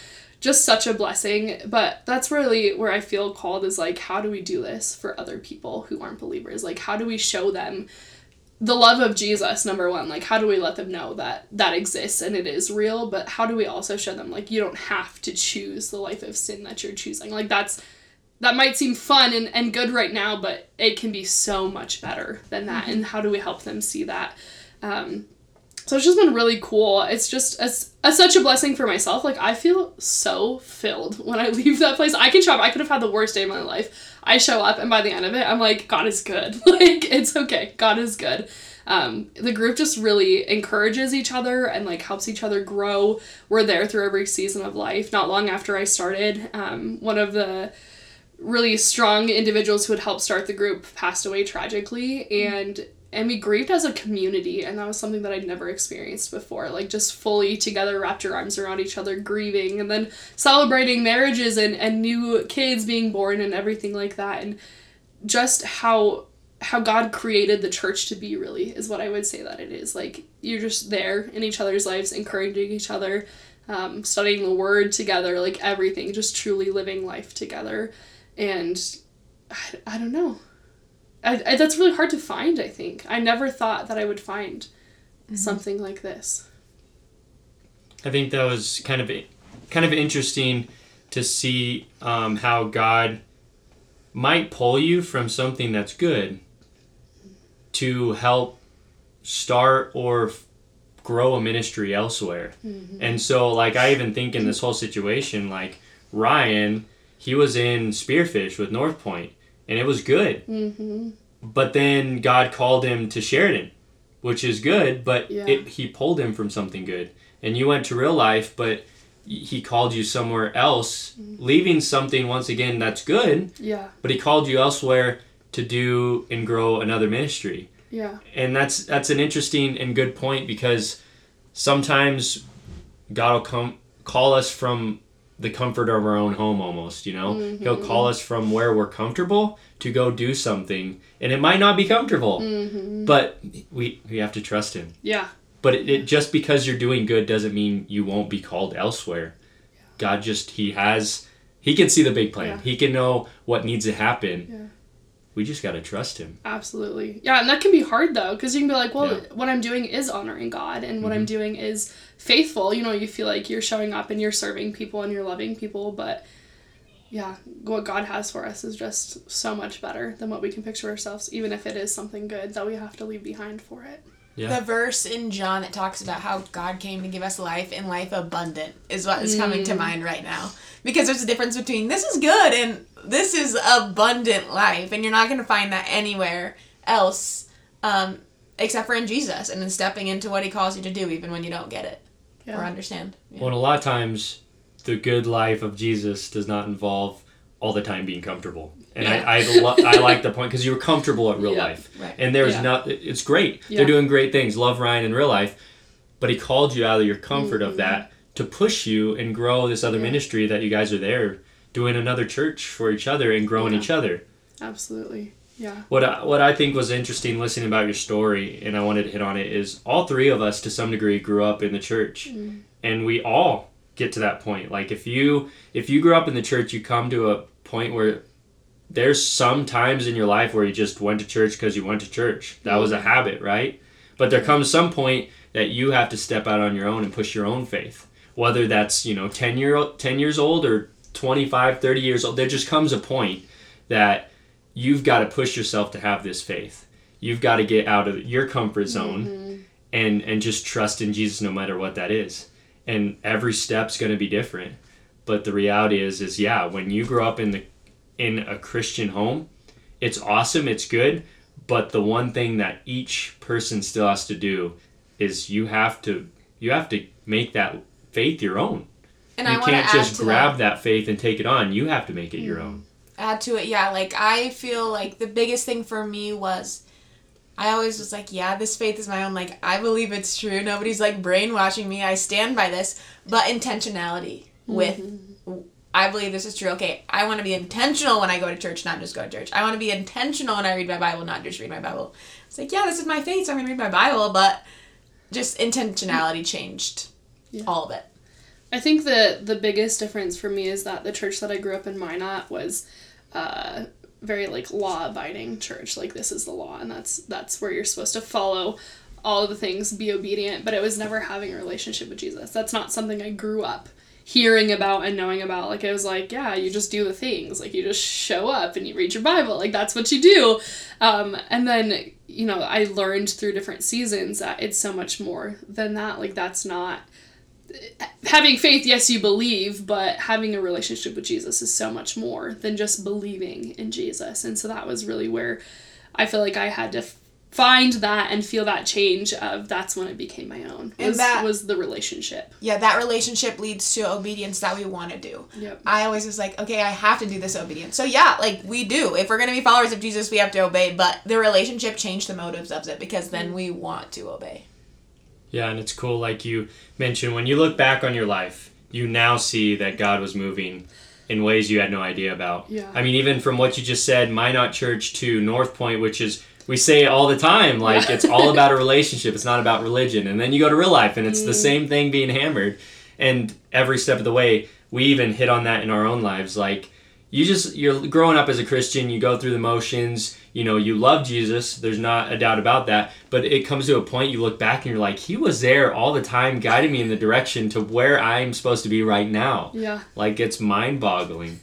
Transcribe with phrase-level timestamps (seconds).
[0.46, 4.30] just such a blessing but that's really where i feel called is like how do
[4.30, 6.64] we do this for other people who aren't believers?
[6.64, 7.86] Like how do we show them
[8.60, 10.08] the love of jesus number one?
[10.08, 13.10] Like how do we let them know that that exists and it is real?
[13.10, 16.22] But how do we also show them like you don't have to choose the life
[16.22, 17.30] of sin that you're choosing?
[17.30, 17.82] Like that's
[18.40, 22.02] that might seem fun and, and good right now, but it can be so much
[22.02, 22.86] better than that.
[22.86, 24.36] And how do we help them see that?
[24.82, 25.24] Um,
[25.86, 27.02] so it's just been really cool.
[27.02, 27.70] It's just a,
[28.08, 29.22] a, such a blessing for myself.
[29.22, 32.12] Like I feel so filled when I leave that place.
[32.12, 32.60] I can show up.
[32.60, 34.18] I could have had the worst day of my life.
[34.24, 36.54] I show up and by the end of it, I'm like, God is good.
[36.66, 37.74] like it's okay.
[37.76, 38.48] God is good.
[38.88, 43.20] Um, the group just really encourages each other and like helps each other grow.
[43.48, 45.12] We're there through every season of life.
[45.12, 47.72] Not long after I started, um, one of the
[48.38, 53.38] really strong individuals who had helped start the group passed away tragically and and we
[53.38, 57.14] grieved as a community and that was something that i'd never experienced before like just
[57.14, 62.00] fully together wrapped your arms around each other grieving and then celebrating marriages and, and
[62.00, 64.42] new kids being born and everything like that.
[64.42, 64.58] And
[65.24, 66.26] just how
[66.62, 69.72] how god created the church to be really is what i would say that it
[69.72, 69.94] is.
[69.94, 73.26] Like you're just there in each other's lives encouraging each other
[73.68, 77.92] um, studying the word together like everything just truly living life together.
[78.38, 78.78] And
[79.50, 80.38] I, I don't know.
[81.26, 83.04] I, I, that's really hard to find, I think.
[83.08, 85.34] I never thought that I would find mm-hmm.
[85.34, 86.48] something like this.
[88.04, 89.10] I think that was kind of
[89.70, 90.68] kind of interesting
[91.10, 93.20] to see um, how God
[94.12, 96.40] might pull you from something that's good
[97.72, 98.60] to help
[99.22, 100.44] start or f-
[101.02, 102.52] grow a ministry elsewhere.
[102.64, 102.98] Mm-hmm.
[103.00, 105.78] And so like I even think in this whole situation like
[106.12, 106.86] Ryan
[107.18, 109.32] he was in Spearfish with North Point,
[109.68, 110.46] and it was good.
[110.46, 111.10] Mm-hmm.
[111.42, 113.70] But then God called him to Sheridan,
[114.20, 115.46] which is good, but yeah.
[115.46, 117.10] it, he pulled him from something good.
[117.42, 118.84] And you went to real life, but
[119.26, 121.42] he called you somewhere else, mm-hmm.
[121.42, 123.52] leaving something once again that's good.
[123.58, 123.88] Yeah.
[124.02, 125.20] But he called you elsewhere
[125.52, 127.70] to do and grow another ministry.
[127.90, 128.18] Yeah.
[128.34, 131.02] And that's that's an interesting and good point because
[131.52, 132.44] sometimes
[133.12, 135.00] God will come call us from
[135.38, 137.62] the comfort of our own home almost you know mm-hmm.
[137.62, 141.76] he'll call us from where we're comfortable to go do something and it might not
[141.76, 143.04] be comfortable mm-hmm.
[143.04, 143.38] but
[143.70, 145.28] we we have to trust him yeah
[145.62, 149.34] but it, it, just because you're doing good doesn't mean you won't be called elsewhere
[149.74, 149.80] yeah.
[149.98, 151.26] god just he has
[151.60, 152.62] he can see the big plan yeah.
[152.62, 154.66] he can know what needs to happen yeah.
[155.36, 158.54] We just got to trust him absolutely yeah and that can be hard though because
[158.54, 161.20] you can be like well what i'm doing is honoring god and what mm-hmm.
[161.20, 162.72] i'm doing is faithful.
[162.72, 165.56] You know, you feel like you're showing up and you're serving people and you're loving
[165.56, 166.26] people, but
[167.08, 170.62] yeah, what God has for us is just so much better than what we can
[170.62, 173.84] picture ourselves, even if it is something good that we have to leave behind for
[173.84, 174.04] it.
[174.36, 174.58] Yeah.
[174.58, 177.88] The verse in John that talks about how God came to give us life and
[177.88, 179.64] life abundant is what is coming mm.
[179.64, 180.50] to mind right now.
[180.84, 185.12] Because there's a difference between this is good and this is abundant life, and you're
[185.12, 187.48] not going to find that anywhere else
[187.82, 188.20] um,
[188.58, 191.30] except for in Jesus and in stepping into what He calls you to do, even
[191.30, 192.00] when you don't get it
[192.44, 192.60] yeah.
[192.60, 193.16] or understand.
[193.30, 193.42] Yeah.
[193.42, 194.42] Well, a lot of times,
[194.84, 197.22] the good life of Jesus does not involve
[197.60, 198.74] all the time being comfortable.
[198.96, 199.24] And yeah.
[199.26, 201.64] I, I, lo- I like the point because you were comfortable at real yeah.
[201.64, 201.90] life.
[202.00, 202.14] Right.
[202.18, 202.62] And there's yeah.
[202.62, 203.62] not, it's great.
[203.68, 204.56] They're doing great things.
[204.56, 205.62] Love Ryan in real life.
[206.18, 207.70] But he called you out of your comfort mm-hmm.
[207.70, 211.40] of that to push you and grow this other ministry that you guys are there
[211.74, 214.24] doing another church for each other and growing each other.
[214.62, 215.34] Absolutely.
[215.58, 215.82] Yeah.
[215.88, 219.10] What I, what I think was interesting listening about your story, and I wanted to
[219.10, 221.78] hit on it, is all three of us to some degree grew up in the
[221.78, 222.62] church, mm.
[222.82, 224.70] and we all get to that point.
[224.70, 227.94] Like if you if you grew up in the church, you come to a point
[227.94, 228.22] where
[228.88, 232.00] there's some times in your life where you just went to church because you went
[232.02, 232.58] to church.
[232.62, 233.06] That was a mm-hmm.
[233.06, 233.82] habit, right?
[234.16, 237.12] But there comes some point that you have to step out on your own and
[237.12, 238.06] push your own faith.
[238.34, 242.46] Whether that's, you know, 10 year 10 years old or 25, 30 years old, there
[242.46, 243.44] just comes a point
[243.88, 244.30] that
[244.74, 246.86] you've got to push yourself to have this faith.
[247.18, 249.62] You've got to get out of your comfort zone mm-hmm.
[249.92, 252.50] and and just trust in Jesus no matter what that is.
[252.86, 254.74] And every step's going to be different.
[255.24, 257.64] But the reality is is yeah, when you grow up in the
[258.18, 259.48] in a Christian home,
[260.00, 261.24] it's awesome, it's good,
[261.66, 264.74] but the one thing that each person still has to do
[265.18, 267.76] is you have to you have to make that
[268.12, 268.86] faith your own.
[269.38, 270.76] And you I can't just grab that.
[270.76, 270.82] that.
[270.82, 271.72] faith and take it on.
[271.72, 272.46] You have to make it mm-hmm.
[272.46, 272.84] your own
[273.18, 276.82] add to it yeah like i feel like the biggest thing for me was
[277.56, 280.62] i always was like yeah this faith is my own like i believe it's true
[280.62, 285.60] nobody's like brainwashing me i stand by this but intentionality with mm-hmm.
[285.96, 288.56] I believe this is true okay i want to be intentional when i go to
[288.56, 290.98] church not just go to church i want to be intentional when i read my
[290.98, 292.14] bible not just read my bible
[292.46, 294.62] it's like yeah this is my faith so i'm gonna read my bible but
[295.32, 297.08] just intentionality changed
[297.50, 297.64] yeah.
[297.66, 298.04] all of it
[298.72, 301.74] I think the the biggest difference for me is that the church that I grew
[301.74, 302.88] up in Minot was
[303.32, 303.84] uh,
[304.22, 305.96] very like law abiding church.
[305.96, 308.78] Like this is the law, and that's that's where you're supposed to follow
[309.24, 310.64] all of the things, be obedient.
[310.64, 312.50] But it was never having a relationship with Jesus.
[312.50, 313.88] That's not something I grew up
[314.26, 315.68] hearing about and knowing about.
[315.68, 317.60] Like it was like, yeah, you just do the things.
[317.60, 319.56] Like you just show up and you read your Bible.
[319.56, 320.60] Like that's what you do.
[321.00, 325.54] Um, and then you know I learned through different seasons that it's so much more
[325.68, 326.18] than that.
[326.18, 327.02] Like that's not
[328.24, 332.52] having faith, yes, you believe, but having a relationship with Jesus is so much more
[332.52, 334.44] than just believing in Jesus.
[334.44, 335.60] And so that was really where
[336.16, 337.04] I feel like I had to
[337.50, 340.92] find that and feel that change of that's when it became my own.
[340.98, 342.52] And Was, that- was the relationship.
[342.60, 345.46] Yeah, that relationship leads to obedience that we want to do.
[345.58, 345.80] Yep.
[345.86, 347.96] I always was like, okay, I have to do this obedience.
[347.96, 349.14] So yeah, like we do.
[349.16, 350.94] If we're gonna be followers of Jesus, we have to obey.
[350.94, 354.64] But the relationship changed the motives of it because then we want to obey.
[355.50, 359.06] Yeah, and it's cool, like you mentioned, when you look back on your life, you
[359.08, 360.88] now see that God was moving
[361.28, 362.66] in ways you had no idea about.
[362.68, 362.90] Yeah.
[362.94, 366.44] I mean, even from what you just said, Minot Church to North Point, which is,
[366.66, 369.82] we say it all the time, like it's all about a relationship, it's not about
[369.82, 370.26] religion.
[370.26, 371.46] And then you go to real life, and it's Mm.
[371.46, 372.78] the same thing being hammered.
[373.18, 376.56] And every step of the way, we even hit on that in our own lives.
[376.56, 376.90] Like,
[377.30, 380.76] you just, you're growing up as a Christian, you go through the motions, you know,
[380.76, 383.10] you love Jesus, there's not a doubt about that.
[383.30, 385.92] But it comes to a point you look back and you're like, He was there
[385.92, 389.28] all the time, guiding me in the direction to where I'm supposed to be right
[389.28, 389.70] now.
[389.74, 390.00] Yeah.
[390.14, 391.60] Like, it's mind boggling.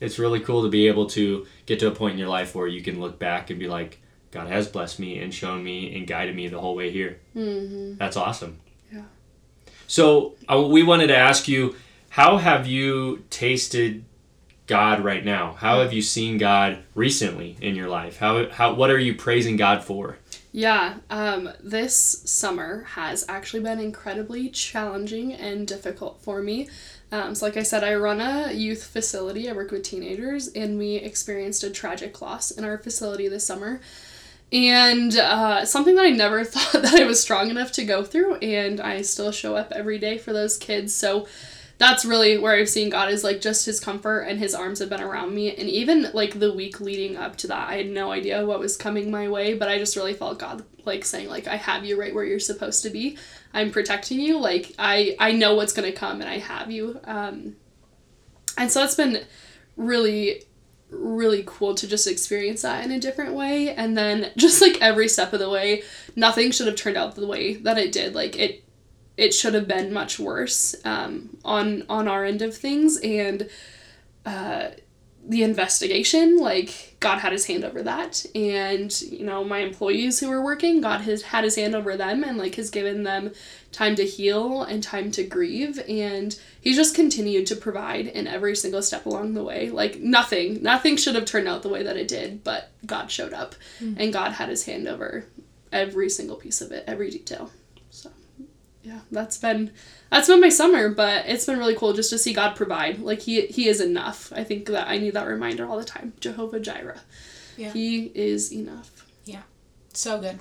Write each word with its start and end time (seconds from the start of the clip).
It's 0.00 0.18
really 0.18 0.40
cool 0.40 0.62
to 0.64 0.68
be 0.68 0.88
able 0.88 1.06
to 1.10 1.46
get 1.66 1.78
to 1.80 1.86
a 1.88 1.90
point 1.92 2.14
in 2.14 2.18
your 2.18 2.28
life 2.28 2.54
where 2.54 2.66
you 2.66 2.82
can 2.82 3.00
look 3.00 3.18
back 3.18 3.50
and 3.50 3.58
be 3.58 3.68
like, 3.68 4.00
God 4.34 4.48
has 4.48 4.66
blessed 4.66 4.98
me 4.98 5.20
and 5.20 5.32
shown 5.32 5.62
me 5.62 5.96
and 5.96 6.06
guided 6.06 6.34
me 6.34 6.48
the 6.48 6.60
whole 6.60 6.74
way 6.74 6.90
here. 6.90 7.20
Mm-hmm. 7.36 7.96
That's 7.96 8.16
awesome. 8.16 8.58
Yeah. 8.92 9.04
So 9.86 10.34
uh, 10.50 10.60
we 10.60 10.82
wanted 10.82 11.06
to 11.06 11.16
ask 11.16 11.46
you, 11.46 11.76
how 12.10 12.38
have 12.38 12.66
you 12.66 13.24
tasted 13.30 14.04
God 14.66 15.04
right 15.04 15.24
now? 15.24 15.52
How 15.52 15.80
have 15.80 15.92
you 15.92 16.02
seen 16.02 16.36
God 16.36 16.78
recently 16.96 17.56
in 17.60 17.76
your 17.76 17.88
life? 17.88 18.18
How 18.18 18.48
how 18.50 18.74
what 18.74 18.90
are 18.90 18.98
you 18.98 19.14
praising 19.14 19.56
God 19.56 19.84
for? 19.84 20.18
Yeah, 20.50 20.98
um, 21.10 21.50
this 21.60 21.96
summer 21.96 22.84
has 22.90 23.24
actually 23.28 23.64
been 23.64 23.80
incredibly 23.80 24.48
challenging 24.50 25.32
and 25.32 25.66
difficult 25.66 26.22
for 26.22 26.40
me. 26.42 26.68
Um, 27.10 27.34
so, 27.34 27.46
like 27.46 27.56
I 27.56 27.64
said, 27.64 27.82
I 27.82 27.96
run 27.96 28.20
a 28.20 28.52
youth 28.52 28.84
facility. 28.84 29.50
I 29.50 29.52
work 29.52 29.72
with 29.72 29.82
teenagers, 29.82 30.48
and 30.48 30.78
we 30.78 30.94
experienced 30.94 31.64
a 31.64 31.70
tragic 31.70 32.22
loss 32.22 32.52
in 32.52 32.64
our 32.64 32.78
facility 32.78 33.26
this 33.26 33.44
summer. 33.44 33.80
And 34.54 35.16
uh, 35.16 35.64
something 35.66 35.96
that 35.96 36.04
I 36.04 36.10
never 36.10 36.44
thought 36.44 36.82
that 36.82 36.94
I 36.94 37.04
was 37.04 37.20
strong 37.20 37.50
enough 37.50 37.72
to 37.72 37.84
go 37.84 38.04
through, 38.04 38.36
and 38.36 38.80
I 38.80 39.02
still 39.02 39.32
show 39.32 39.56
up 39.56 39.72
every 39.72 39.98
day 39.98 40.16
for 40.16 40.32
those 40.32 40.56
kids. 40.56 40.94
So, 40.94 41.26
that's 41.78 42.04
really 42.04 42.38
where 42.38 42.54
I've 42.54 42.68
seen 42.68 42.88
God 42.88 43.10
is 43.10 43.24
like 43.24 43.40
just 43.40 43.66
his 43.66 43.80
comfort 43.80 44.20
and 44.20 44.38
his 44.38 44.54
arms 44.54 44.78
have 44.78 44.88
been 44.88 45.02
around 45.02 45.34
me. 45.34 45.54
And 45.54 45.68
even 45.68 46.08
like 46.14 46.38
the 46.38 46.52
week 46.52 46.80
leading 46.80 47.16
up 47.16 47.36
to 47.38 47.48
that, 47.48 47.68
I 47.68 47.76
had 47.76 47.90
no 47.90 48.12
idea 48.12 48.46
what 48.46 48.60
was 48.60 48.76
coming 48.76 49.10
my 49.10 49.28
way, 49.28 49.54
but 49.54 49.68
I 49.68 49.78
just 49.78 49.96
really 49.96 50.14
felt 50.14 50.38
God 50.38 50.64
like 50.84 51.04
saying 51.04 51.28
like 51.28 51.48
I 51.48 51.56
have 51.56 51.84
you 51.84 51.98
right 51.98 52.14
where 52.14 52.24
you're 52.24 52.38
supposed 52.38 52.82
to 52.84 52.90
be. 52.90 53.18
I'm 53.52 53.70
protecting 53.72 54.20
you. 54.20 54.38
Like 54.38 54.72
I 54.78 55.16
I 55.18 55.32
know 55.32 55.54
what's 55.54 55.72
to 55.72 55.92
come 55.92 56.20
and 56.20 56.30
I 56.30 56.38
have 56.38 56.70
you. 56.70 57.00
Um 57.04 57.56
and 58.56 58.70
so 58.70 58.84
it's 58.84 58.94
been 58.94 59.24
really 59.76 60.44
really 60.98 61.42
cool 61.46 61.74
to 61.74 61.86
just 61.86 62.06
experience 62.06 62.62
that 62.62 62.84
in 62.84 62.92
a 62.92 63.00
different 63.00 63.34
way. 63.34 63.74
And 63.74 63.96
then 63.96 64.30
just 64.36 64.60
like 64.60 64.80
every 64.80 65.08
step 65.08 65.32
of 65.32 65.40
the 65.40 65.50
way 65.50 65.82
nothing 66.16 66.50
should 66.50 66.66
have 66.66 66.76
turned 66.76 66.96
out 66.96 67.14
the 67.14 67.26
way 67.26 67.54
that 67.54 67.78
it 67.78 67.92
did. 67.92 68.14
Like 68.14 68.36
it 68.36 68.64
it 69.16 69.32
should 69.32 69.54
have 69.54 69.68
been 69.68 69.92
much 69.92 70.18
worse 70.18 70.74
um, 70.84 71.36
on 71.44 71.84
on 71.88 72.08
our 72.08 72.24
end 72.24 72.42
of 72.42 72.56
things. 72.56 72.98
And 72.98 73.48
uh, 74.26 74.68
the 75.26 75.42
investigation 75.42 76.38
like 76.38 76.96
god 77.00 77.18
had 77.18 77.32
his 77.32 77.46
hand 77.46 77.64
over 77.64 77.82
that. 77.82 78.24
And 78.34 79.00
you 79.02 79.24
know 79.24 79.44
my 79.44 79.58
employees 79.58 80.20
who 80.20 80.28
were 80.28 80.42
working 80.42 80.80
god 80.80 81.02
has 81.02 81.22
had 81.22 81.44
his 81.44 81.56
hand 81.56 81.74
over 81.74 81.96
them 81.96 82.22
and 82.22 82.38
like 82.38 82.56
has 82.56 82.70
given 82.70 83.04
them 83.04 83.32
time 83.72 83.96
to 83.96 84.04
heal 84.04 84.62
and 84.62 84.82
time 84.82 85.10
to 85.12 85.24
grieve. 85.24 85.80
And 85.88 86.38
he 86.60 86.74
just 86.74 86.94
continued 86.94 87.46
to 87.48 87.56
provide 87.56 88.06
in 88.06 88.26
every 88.26 88.54
single 88.54 88.82
step 88.82 89.06
along 89.06 89.34
the 89.34 89.44
way. 89.44 89.70
Like 89.70 90.00
nothing 90.00 90.62
nothing 90.62 90.96
should 90.96 91.14
have 91.14 91.24
turned 91.24 91.48
out 91.48 91.62
the 91.62 91.68
way 91.68 91.82
that 91.82 91.96
it 91.96 92.08
did 92.08 92.44
but 92.44 92.70
god 92.84 93.10
showed 93.10 93.32
up 93.32 93.54
mm. 93.80 93.96
and 93.98 94.12
god 94.12 94.32
had 94.32 94.48
his 94.48 94.64
hand 94.64 94.86
over 94.86 95.26
every 95.72 96.08
single 96.08 96.36
piece 96.36 96.60
of 96.60 96.70
it 96.70 96.84
every 96.86 97.10
detail. 97.10 97.50
So 97.90 98.10
yeah, 98.82 99.00
that's 99.10 99.38
been 99.38 99.72
that's 100.14 100.28
been 100.28 100.40
my 100.40 100.48
summer, 100.48 100.90
but 100.90 101.26
it's 101.26 101.44
been 101.44 101.58
really 101.58 101.74
cool 101.74 101.92
just 101.92 102.10
to 102.10 102.18
see 102.18 102.32
God 102.32 102.54
provide. 102.54 103.00
Like 103.00 103.20
he 103.20 103.46
he 103.46 103.68
is 103.68 103.80
enough. 103.80 104.32
I 104.34 104.44
think 104.44 104.66
that 104.66 104.86
I 104.88 104.98
need 104.98 105.14
that 105.14 105.26
reminder 105.26 105.66
all 105.66 105.76
the 105.76 105.84
time. 105.84 106.12
Jehovah 106.20 106.60
Jireh. 106.60 107.00
Yeah. 107.56 107.72
He 107.72 108.12
is 108.14 108.52
enough. 108.52 109.06
Yeah. 109.24 109.42
So 109.92 110.20
good. 110.20 110.38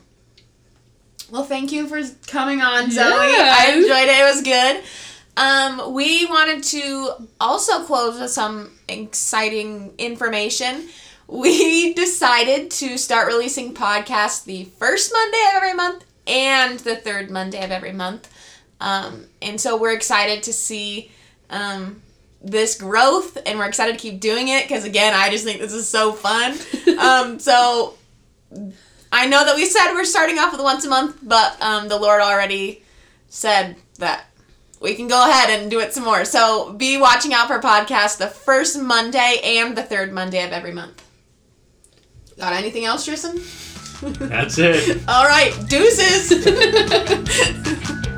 Well, 1.32 1.44
thank 1.44 1.72
you 1.72 1.88
for 1.88 2.02
coming 2.28 2.62
on, 2.62 2.92
Yeah. 2.92 3.10
Zoe. 3.10 3.10
I 3.10 3.72
enjoyed 3.76 4.10
it. 4.10 4.20
It 4.20 4.24
was 4.36 4.42
good. 4.44 4.84
Um, 5.36 5.94
we 5.94 6.26
wanted 6.28 6.64
to 6.66 7.28
also 7.42 7.84
close 7.84 8.20
with 8.20 8.30
some 8.30 8.78
exciting 8.88 9.94
information. 9.98 10.88
We 11.28 11.94
decided 12.06 12.70
to 12.72 12.98
start 13.00 13.28
releasing 13.28 13.74
podcasts 13.74 14.44
the 14.44 14.66
first 14.66 15.12
Monday 15.12 15.44
of 15.50 15.56
every 15.56 15.74
month 15.74 16.06
and 16.28 16.80
the 16.80 16.96
third 16.96 17.32
Monday 17.32 17.64
of 17.64 17.72
every 17.72 17.94
month. 17.94 18.30
Um, 18.84 19.28
and 19.42 19.60
so 19.60 19.78
we're 19.78 19.94
excited 19.94 20.44
to 20.44 20.54
see 20.54 21.10
um, 21.50 22.02
this 22.42 22.78
growth, 22.78 23.38
and 23.46 23.58
we're 23.58 23.66
excited 23.66 23.94
to 23.94 23.98
keep 23.98 24.20
doing 24.20 24.50
it 24.50 24.68
because, 24.68 24.84
again, 24.84 25.14
I 25.16 25.30
just 25.30 25.46
think 25.46 25.62
this 25.62 25.72
is 25.72 25.88
so 25.88 26.12
fun. 26.12 26.58
um, 27.00 27.40
so 27.40 27.94
I 29.10 29.26
know 29.26 29.46
that 29.46 29.56
we 29.56 29.66
said 29.66 29.94
we're 29.94 30.04
starting 30.04 30.38
off 30.38 30.52
with 30.52 30.62
once 30.62 30.84
a 30.84 30.90
month, 30.90 31.18
but 31.24 31.60
um, 31.62 31.88
the 31.88 31.98
Lord 31.98 32.22
already 32.22 32.84
said 33.30 33.78
that 34.00 34.26
we 34.82 34.96
can 34.96 35.08
go 35.08 35.30
ahead 35.30 35.50
and 35.50 35.72
do 35.72 35.80
it 35.80 35.94
some 35.94 36.04
more. 36.04 36.26
So 36.26 36.74
be 36.74 36.98
watching 36.98 37.34
out 37.34 37.48
for 37.48 37.60
podcasts 37.60 38.18
the 38.18 38.28
first 38.28 38.78
Monday 38.78 39.40
and 39.42 39.78
the 39.78 39.84
third 39.84 40.12
Monday 40.12 40.44
of 40.44 40.52
every 40.52 40.74
month. 40.74 41.02
Got 42.38 42.52
anything 42.52 42.84
else, 42.84 43.06
Tristan? 43.06 43.40
That's 44.28 44.58
it. 44.58 45.02
All 45.08 45.24
right, 45.24 45.54
deuces. 45.70 46.44